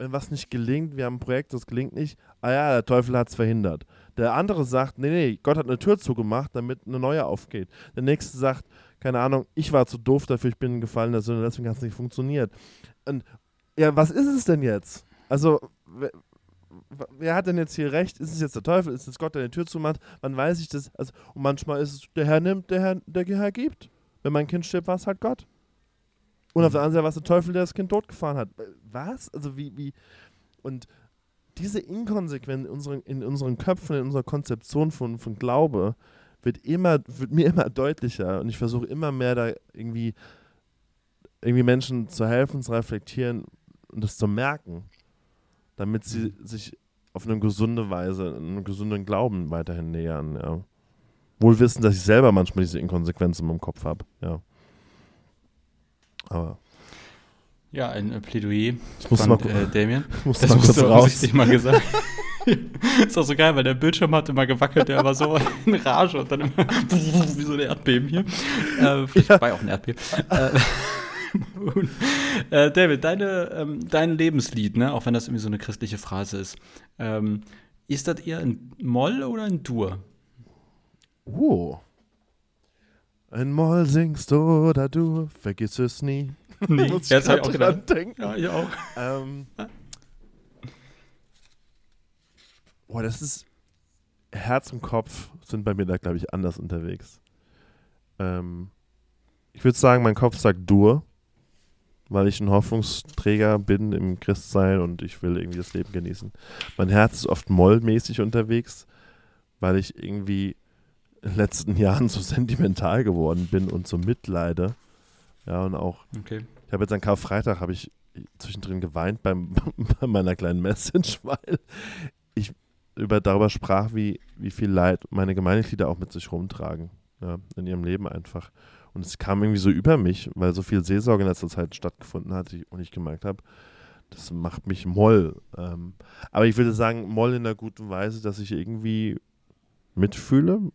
[0.00, 3.18] wenn was nicht gelingt, wir haben ein Projekt, das gelingt nicht, ah ja, der Teufel
[3.18, 3.84] hat es verhindert.
[4.16, 7.68] Der andere sagt, nee, nee, Gott hat eine Tür zugemacht, damit eine neue aufgeht.
[7.94, 8.64] Der nächste sagt,
[8.98, 11.82] keine Ahnung, ich war zu doof dafür, ich bin ein gefallener Sünde, deswegen hat es
[11.82, 12.50] nicht funktioniert.
[13.04, 13.24] Und
[13.78, 15.04] ja, was ist es denn jetzt?
[15.28, 16.10] Also, wer,
[17.18, 18.18] wer, hat denn jetzt hier recht?
[18.20, 18.94] Ist es jetzt der Teufel?
[18.94, 20.00] Ist es Gott, der eine Tür zumacht?
[20.22, 20.90] Wann weiß ich das?
[20.94, 23.90] Also, und manchmal ist es, der Herr nimmt, der Herr, der Herr gibt.
[24.22, 25.46] Wenn mein Kind stirbt, war es halt Gott.
[26.52, 28.48] Und auf der anderen Seite war es der Teufel, der das Kind totgefahren hat.
[28.90, 29.32] Was?
[29.32, 29.92] Also wie, wie.
[30.62, 30.86] Und
[31.58, 35.94] diese Inkonsequenz in unseren, in unseren Köpfen, in unserer Konzeption von, von Glaube,
[36.42, 38.40] wird immer, wird mir immer deutlicher.
[38.40, 40.14] Und ich versuche immer mehr da irgendwie,
[41.42, 43.44] irgendwie Menschen zu helfen, zu reflektieren
[43.88, 44.84] und das zu merken.
[45.76, 46.76] Damit sie sich
[47.12, 50.60] auf eine gesunde Weise, einen gesunden Glauben weiterhin nähern, ja.
[51.42, 54.42] Wohl wissen, dass ich selber manchmal diese Inkonsequenzen im Kopf habe, ja.
[56.30, 56.58] Aber.
[57.72, 60.04] Ja, ein Plädoyer ich muss von mal, äh, Damien.
[60.24, 61.82] muss Das musst du offensichtlich mal gesagt.
[63.06, 66.18] ist auch so geil, weil der Bildschirm hat immer gewackelt, der war so in Rage
[66.18, 66.52] und dann immer
[66.88, 68.20] wie so ein Erdbeben hier.
[68.80, 69.40] Äh, vielleicht Ja.
[69.40, 70.00] war ja auch ein Erdbeben.
[70.30, 70.50] äh,
[72.50, 76.38] äh, David, deine, ähm, dein Lebenslied, ne, auch wenn das irgendwie so eine christliche Phrase
[76.38, 76.56] ist,
[76.98, 77.42] ähm,
[77.86, 79.98] ist das eher ein Moll oder ein Dur?
[81.24, 81.78] Oh.
[83.30, 86.32] Ein Moll singst oder du, vergiss es nie.
[86.68, 87.90] Nee, Muss ich ich grad auch dran gedacht.
[87.90, 88.20] denken.
[88.20, 88.68] Ja, ich auch.
[88.94, 89.46] Ähm,
[92.86, 93.46] boah, das ist.
[94.32, 97.20] Herz und Kopf sind bei mir da, glaube ich, anders unterwegs.
[98.18, 98.70] Ähm,
[99.52, 101.02] ich würde sagen, mein Kopf sagt Dur,
[102.10, 106.30] weil ich ein Hoffnungsträger bin im Christsein und ich will irgendwie das Leben genießen.
[106.76, 108.86] Mein Herz ist oft mollmäßig unterwegs,
[109.60, 110.56] weil ich irgendwie
[111.22, 114.74] in den letzten Jahren so sentimental geworden bin und so mitleide.
[115.46, 116.44] Ja, und auch Okay.
[116.66, 117.90] ich habe jetzt an Karfreitag habe ich
[118.38, 119.54] zwischendrin geweint beim,
[120.00, 121.58] bei meiner kleinen Message, weil
[122.34, 122.52] ich
[122.96, 126.90] über, darüber sprach, wie, wie viel Leid meine Gemeindeglieder auch mit sich rumtragen.
[127.20, 128.50] Ja, in ihrem Leben einfach.
[128.94, 132.32] Und es kam irgendwie so über mich, weil so viel Seelsorge in letzter Zeit stattgefunden
[132.32, 133.42] hat ich- und ich gemerkt habe,
[134.08, 135.36] das macht mich Moll.
[135.56, 135.92] Ähm,
[136.32, 139.18] aber ich würde sagen, Moll in einer guten Weise, dass ich irgendwie
[139.94, 140.72] mitfühle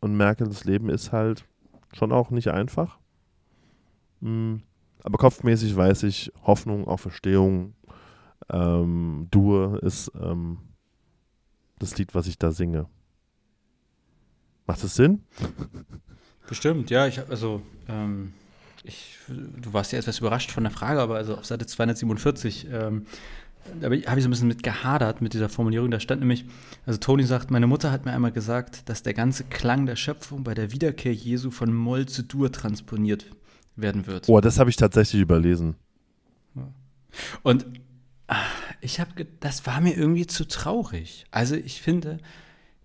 [0.00, 1.44] und merke, das Leben ist halt
[1.92, 2.98] schon auch nicht einfach.
[4.20, 4.56] Mm,
[5.02, 7.74] Aber kopfmäßig weiß ich, Hoffnung, Auferstehung,
[8.50, 10.58] ähm, Dur ist ähm,
[11.78, 12.86] das Lied, was ich da singe.
[14.66, 15.22] Macht das Sinn?
[16.46, 17.06] Bestimmt, ja.
[17.06, 18.32] Ich also, ähm,
[18.84, 22.68] ich, du warst ja etwas überrascht von der Frage, aber also auf Seite 247,
[23.80, 25.90] da habe ich so ein bisschen mit gehadert mit dieser Formulierung.
[25.90, 26.44] Da stand nämlich,
[26.86, 30.44] also Toni sagt, meine Mutter hat mir einmal gesagt, dass der ganze Klang der Schöpfung
[30.44, 33.26] bei der Wiederkehr Jesu von Moll zu Dur transponiert
[33.76, 34.28] werden wird.
[34.28, 35.76] Oh, das habe ich tatsächlich überlesen.
[37.42, 37.66] Und
[38.26, 38.36] ah,
[38.80, 41.26] ich habe, das war mir irgendwie zu traurig.
[41.30, 42.18] Also ich finde,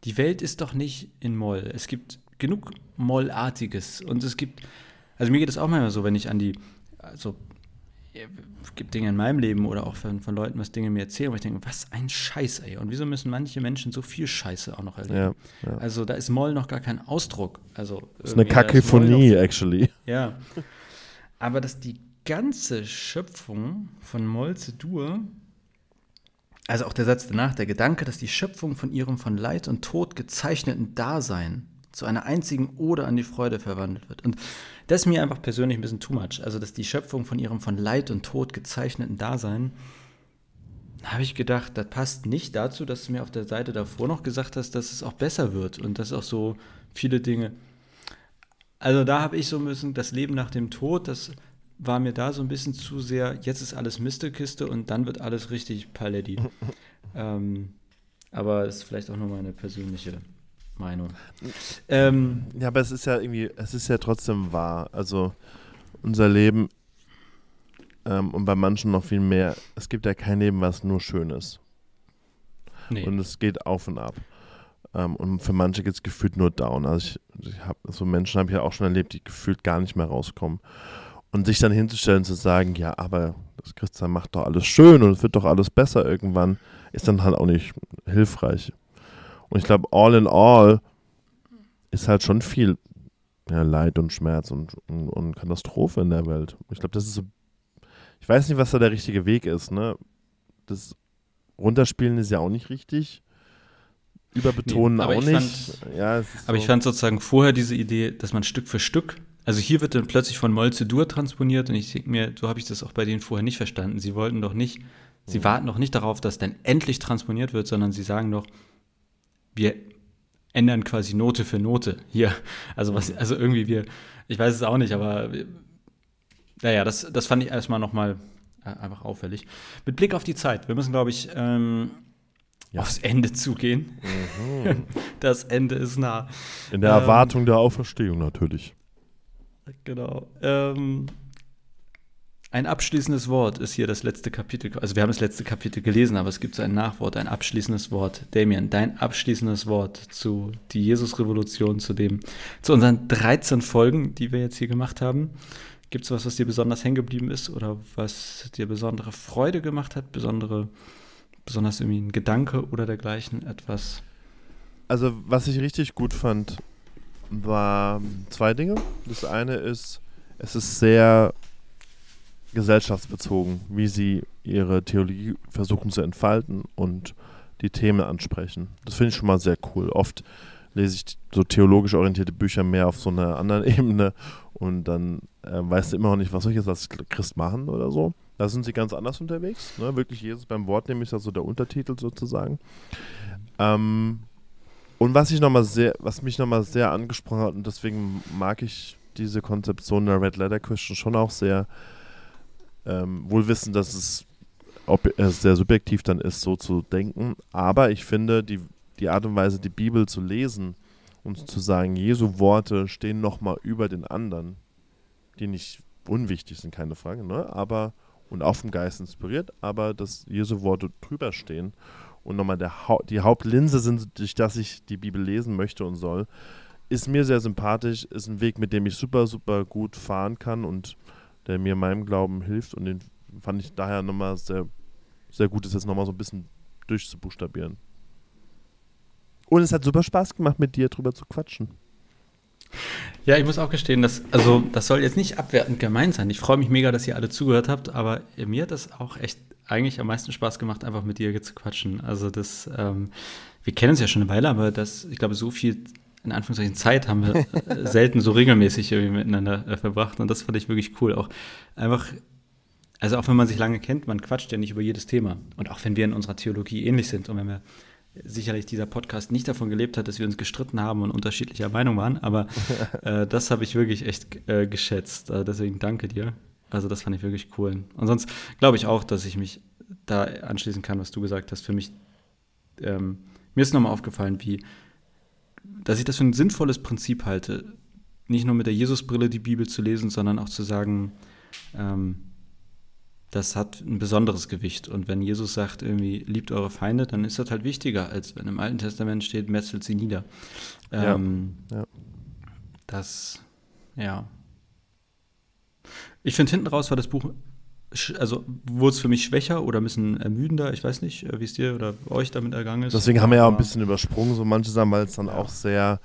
[0.04, 1.70] die Welt ist doch nicht in Moll.
[1.74, 4.62] Es gibt genug Mollartiges und es gibt,
[5.18, 6.58] also mir geht es auch manchmal so, wenn ich an die,
[6.98, 7.36] also
[8.64, 11.32] es gibt Dinge in meinem Leben oder auch von, von Leuten, was Dinge mir erzählen,
[11.32, 12.78] wo ich denke, was ein Scheiß, ey.
[12.78, 15.16] Und wieso müssen manche Menschen so viel Scheiße auch noch erleben?
[15.16, 15.78] Ja, ja.
[15.78, 17.59] Also da ist Moll noch gar kein Ausdruck.
[17.74, 19.89] Also Das ist eine ist noch Kakophonie, actually.
[20.05, 20.38] ja.
[21.39, 25.20] Aber dass die ganze Schöpfung von Moll zu Dur,
[26.68, 29.84] also auch der Satz danach, der Gedanke, dass die Schöpfung von ihrem von Leid und
[29.84, 34.24] Tod gezeichneten Dasein zu einer einzigen Ode an die Freude verwandelt wird.
[34.24, 34.38] Und
[34.88, 36.44] das ist mir einfach persönlich ein bisschen too much.
[36.44, 39.74] Also, dass die Schöpfung von ihrem von Leid und Tod gezeichneten Dasein,
[41.02, 44.08] da habe ich gedacht, das passt nicht dazu, dass du mir auf der Seite davor
[44.08, 46.56] noch gesagt hast, dass es auch besser wird und dass auch so
[46.94, 47.52] viele Dinge
[48.84, 51.32] also da habe ich so ein bisschen das Leben nach dem Tod, das
[51.78, 55.22] war mir da so ein bisschen zu sehr, jetzt ist alles Mistekiste und dann wird
[55.22, 56.38] alles richtig Paletti.
[57.16, 57.70] ähm,
[58.32, 60.18] aber das ist vielleicht auch nur meine persönliche
[60.84, 61.10] Meinung.
[61.88, 64.90] Ähm, Ja, aber es ist ja irgendwie, es ist ja trotzdem wahr.
[64.92, 65.34] Also
[66.02, 66.70] unser Leben
[68.06, 71.30] ähm, und bei manchen noch viel mehr, es gibt ja kein Leben, was nur schön
[71.30, 71.60] ist.
[72.90, 73.06] nee.
[73.08, 74.16] Und es geht auf und ab.
[74.94, 76.86] Ähm, und für manche geht es gefühlt nur down.
[76.86, 79.80] Also ich, ich habe so Menschen habe ich ja auch schon erlebt, die gefühlt gar
[79.80, 80.60] nicht mehr rauskommen.
[81.32, 85.02] Und sich dann hinzustellen und zu sagen, ja, aber das Christsein macht doch alles schön
[85.02, 86.60] und es wird doch alles besser irgendwann,
[86.92, 87.74] ist dann halt auch nicht
[88.06, 88.72] hilfreich.
[89.54, 90.82] Und ich glaube, all in all
[91.91, 92.76] ist halt schon viel
[93.51, 96.58] ja, Leid und Schmerz und, und, und Katastrophe in der Welt.
[96.72, 97.22] Ich glaube, das ist so,
[98.20, 99.95] ich weiß nicht, was da der richtige Weg ist, ne?
[100.66, 100.95] Das
[101.60, 103.22] Runterspielen ist ja auch nicht richtig.
[104.34, 105.78] Überbetonen Nee, auch ich nicht.
[105.95, 108.80] ja, es ist Aber so, ich fand sozusagen vorher diese Idee, dass man Stück für
[108.80, 112.34] Stück, also hier wird dann plötzlich von Moll zu Dur transponiert und ich denke mir,
[112.39, 113.99] so habe ich das auch bei denen vorher nicht verstanden.
[113.99, 114.80] Sie wollten doch nicht,
[115.28, 115.43] sie Mhm.
[115.43, 118.47] warten doch nicht darauf, dass dann endlich transponiert wird, sondern sie sagen doch,
[119.56, 119.76] wir
[120.54, 122.34] ändern quasi Note für Note hier.
[122.76, 123.86] Also was, also irgendwie wir,
[124.28, 125.30] ich weiß es auch nicht, aber
[126.62, 128.18] naja, das, das fand ich erstmal nochmal
[128.64, 129.45] äh, einfach auffällig.
[129.86, 131.91] Mit Blick auf die Zeit, wir müssen, glaube ich, ähm,
[132.72, 132.82] Ja.
[132.82, 133.99] aufs Ende zugehen.
[134.64, 134.84] Mhm.
[135.20, 136.28] Das Ende ist nah.
[136.70, 138.74] in der ähm, Erwartung der Auferstehung natürlich.
[139.86, 140.28] Genau.
[140.41, 141.06] Ähm,
[142.54, 144.78] ein abschließendes Wort ist hier das letzte Kapitel.
[144.78, 147.89] Also wir haben das letzte Kapitel gelesen, aber es gibt so ein Nachwort, ein abschließendes
[147.89, 148.28] Wort.
[148.30, 152.20] Damien, dein abschließendes Wort zu die Jesus-Revolution, zu dem,
[152.62, 155.32] zu unseren 13 Folgen, die wir jetzt hier gemacht haben.
[155.89, 159.95] Gibt es was, was dir besonders hängen geblieben ist oder was dir besondere Freude gemacht
[159.95, 160.70] hat, besondere
[161.45, 164.04] besonders irgendwie ein Gedanke oder dergleichen etwas?
[164.88, 166.58] Also, was ich richtig gut fand,
[167.32, 167.99] war
[168.30, 168.76] zwei Dinge.
[169.08, 170.01] Das eine ist,
[170.38, 171.34] es ist sehr
[172.54, 177.16] gesellschaftsbezogen, wie sie ihre Theologie versuchen zu entfalten und
[177.62, 178.68] die Themen ansprechen.
[178.86, 179.89] Das finde ich schon mal sehr cool.
[179.89, 180.24] Oft
[180.74, 184.14] lese ich so theologisch orientierte Bücher mehr auf so einer anderen Ebene
[184.54, 187.70] und dann äh, weißt du immer noch nicht, was soll ich jetzt als Christ machen
[187.70, 188.14] oder so.
[188.38, 189.78] Da sind sie ganz anders unterwegs.
[189.78, 189.95] Ne?
[189.95, 192.60] Wirklich Jesus beim Wort nehmen ist ja so der Untertitel sozusagen.
[193.60, 194.20] Ähm,
[194.97, 198.62] und was ich noch mal sehr, was mich nochmal sehr angesprochen hat und deswegen mag
[198.62, 201.68] ich diese Konzeption der Red Letter Christian schon auch sehr,
[202.86, 204.26] ähm, wohl wissen, dass es
[204.86, 207.36] ob es sehr subjektiv dann ist, so zu denken.
[207.52, 208.60] Aber ich finde, die,
[209.00, 210.76] die Art und Weise, die Bibel zu lesen
[211.24, 214.58] und zu sagen, Jesu Worte stehen nochmal über den anderen,
[215.40, 217.52] die nicht unwichtig sind, keine Frage, ne?
[217.54, 217.94] aber
[218.30, 221.74] und auch vom Geist inspiriert, aber dass Jesu Worte drüber stehen
[222.24, 225.96] und nochmal der ha die Hauptlinse sind, durch das ich die Bibel lesen möchte und
[225.96, 226.26] soll,
[226.90, 230.66] ist mir sehr sympathisch, ist ein Weg, mit dem ich super, super gut fahren kann
[230.66, 230.98] und
[231.48, 233.00] der mir meinem Glauben hilft und den
[233.41, 234.68] fand ich daher nochmal sehr,
[235.30, 236.46] sehr gut, das jetzt nochmal so ein bisschen
[236.88, 237.78] durchzubuchstabieren.
[239.50, 241.70] Und es hat super Spaß gemacht, mit dir drüber zu quatschen.
[243.26, 246.30] Ja, ich muss auch gestehen, dass, also das soll jetzt nicht abwertend gemeint sein.
[246.30, 249.39] Ich freue mich mega, dass ihr alle zugehört habt, aber mir hat das auch echt
[249.66, 252.02] eigentlich am meisten Spaß gemacht, einfach mit dir zu quatschen.
[252.02, 253.12] Also das, ähm,
[253.64, 255.84] wir kennen uns ja schon eine Weile, aber das, ich glaube, so viel
[256.24, 260.41] in Anführungszeichen Zeit haben wir äh, selten so regelmäßig irgendwie miteinander äh, verbracht und das
[260.41, 261.13] fand ich wirklich cool.
[261.15, 261.30] Auch
[261.76, 262.13] einfach
[263.03, 265.36] also auch wenn man sich lange kennt, man quatscht ja nicht über jedes Thema.
[265.57, 267.61] Und auch wenn wir in unserer Theologie ähnlich sind und wenn wir
[268.24, 271.97] sicherlich dieser Podcast nicht davon gelebt hat, dass wir uns gestritten haben und unterschiedlicher Meinung
[271.97, 272.47] waren, aber
[273.01, 275.32] äh, das habe ich wirklich echt äh, geschätzt.
[275.32, 276.32] Also deswegen danke dir.
[276.69, 277.84] Also das fand ich wirklich cool.
[277.95, 279.59] Und sonst glaube ich auch, dass ich mich
[280.05, 281.65] da anschließen kann, was du gesagt hast.
[281.65, 281.91] Für mich,
[282.82, 283.17] ähm,
[283.53, 284.63] mir ist nochmal aufgefallen, wie,
[285.84, 287.74] dass ich das für ein sinnvolles Prinzip halte,
[288.28, 291.12] nicht nur mit der Jesusbrille die Bibel zu lesen, sondern auch zu sagen,
[291.76, 292.16] ähm,
[293.32, 294.88] das hat ein besonderes Gewicht.
[294.88, 298.48] Und wenn Jesus sagt, irgendwie, liebt eure Feinde, dann ist das halt wichtiger, als wenn
[298.48, 300.24] im Alten Testament steht, metzelt sie nieder.
[300.92, 301.88] Ähm, ja, ja.
[302.86, 303.42] Das,
[303.96, 304.28] ja.
[306.22, 307.34] Ich finde, hinten raus war das Buch,
[308.20, 310.74] also wurde es für mich schwächer oder ein bisschen ermüdender.
[310.74, 312.94] Ich weiß nicht, wie es dir oder euch damit ergangen ist.
[312.94, 315.36] Deswegen haben wir ja auch ein bisschen übersprungen, so manche Sachen, weil es dann ja.
[315.36, 316.00] auch sehr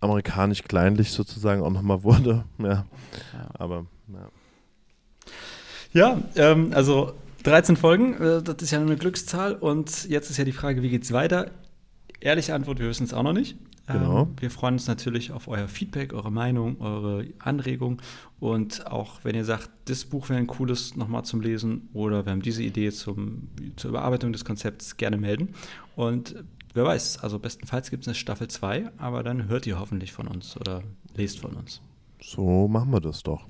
[0.00, 2.44] amerikanisch kleinlich sozusagen auch nochmal wurde.
[2.58, 2.86] Ja.
[3.54, 4.28] Aber, ja.
[5.92, 7.12] Ja, ähm, also
[7.42, 9.54] 13 Folgen, äh, das ist ja eine Glückszahl.
[9.54, 11.50] Und jetzt ist ja die Frage, wie geht's weiter?
[12.20, 13.56] Ehrliche Antwort, wir wissen es auch noch nicht.
[13.86, 14.22] Genau.
[14.22, 18.00] Ähm, wir freuen uns natürlich auf euer Feedback, eure Meinung, eure Anregung.
[18.38, 22.32] Und auch wenn ihr sagt, das Buch wäre ein cooles nochmal zum Lesen oder wir
[22.32, 25.50] haben diese Idee zum, zur Überarbeitung des Konzepts, gerne melden.
[25.96, 26.36] Und
[26.74, 30.28] wer weiß, also bestenfalls gibt es eine Staffel 2, aber dann hört ihr hoffentlich von
[30.28, 30.82] uns oder
[31.14, 31.80] lest von uns.
[32.20, 33.46] So machen wir das doch.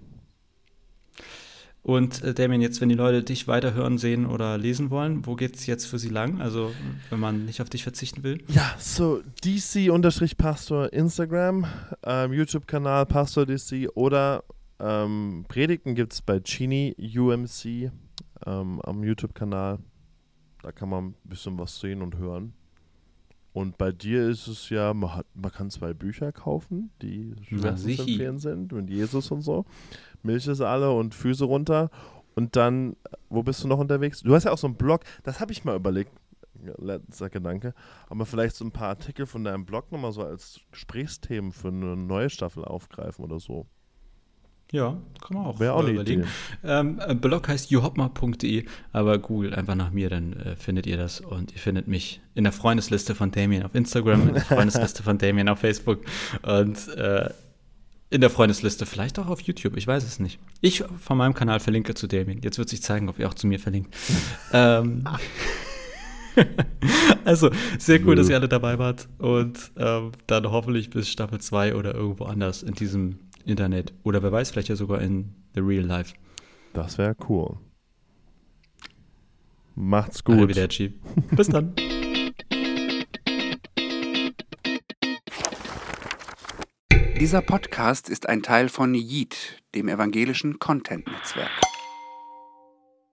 [1.83, 5.57] Und äh, Damien, jetzt, wenn die Leute dich weiterhören, sehen oder lesen wollen, wo geht
[5.57, 6.41] es jetzt für sie lang?
[6.41, 6.71] Also,
[7.11, 8.43] wenn man nicht auf dich verzichten will?
[8.49, 11.67] Ja, so DC-Pastor Instagram,
[12.05, 14.45] ähm, YouTube-Kanal Pastor DC oder
[14.79, 17.91] ähm, Predigten gibt es bei Chini UMC
[18.47, 19.79] ähm, am YouTube-Kanal.
[20.63, 22.55] Da kann man ein bisschen was sehen und hören.
[23.53, 28.39] Und bei dir ist es ja, man, hat, man kann zwei Bücher kaufen, die empfehlen
[28.39, 29.67] sind, mit Jesus und so.
[30.23, 31.91] Milch ist alle und Füße runter.
[32.35, 32.97] Und dann,
[33.29, 34.21] wo bist du noch unterwegs?
[34.21, 36.13] Du hast ja auch so einen Blog, das habe ich mal überlegt,
[36.79, 37.75] letzter Gedanke,
[38.09, 41.97] aber vielleicht so ein paar Artikel von deinem Blog nochmal so als Gesprächsthemen für eine
[41.97, 43.67] neue Staffel aufgreifen oder so.
[44.73, 46.27] Ja, kann man auch, Wäre auch überlegen.
[46.65, 51.21] Ähm, äh, Blog heißt johopma.de, aber Google einfach nach mir, dann äh, findet ihr das
[51.21, 55.19] und ihr findet mich in der Freundesliste von Damien auf Instagram, in der Freundesliste von
[55.19, 56.01] Damien auf Facebook
[56.41, 57.29] und äh,
[58.09, 60.39] in der Freundesliste, vielleicht auch auf YouTube, ich weiß es nicht.
[60.63, 62.41] Ich von meinem Kanal verlinke zu Damien.
[62.43, 63.95] Jetzt wird sich zeigen, ob ihr auch zu mir verlinkt.
[64.53, 65.05] ähm,
[67.25, 69.09] also, sehr cool, dass ihr alle dabei wart.
[69.19, 73.93] Und ähm, dann hoffentlich bis Staffel 2 oder irgendwo anders in diesem Internet.
[74.03, 76.15] Oder wer weiß, vielleicht ja sogar in the real life.
[76.73, 77.57] Das wäre cool.
[79.75, 80.37] Macht's gut.
[80.37, 80.95] Arrivederci.
[81.37, 81.75] Bis dann.
[87.19, 91.72] Dieser Podcast ist ein Teil von Yeet, dem evangelischen Content-Netzwerk.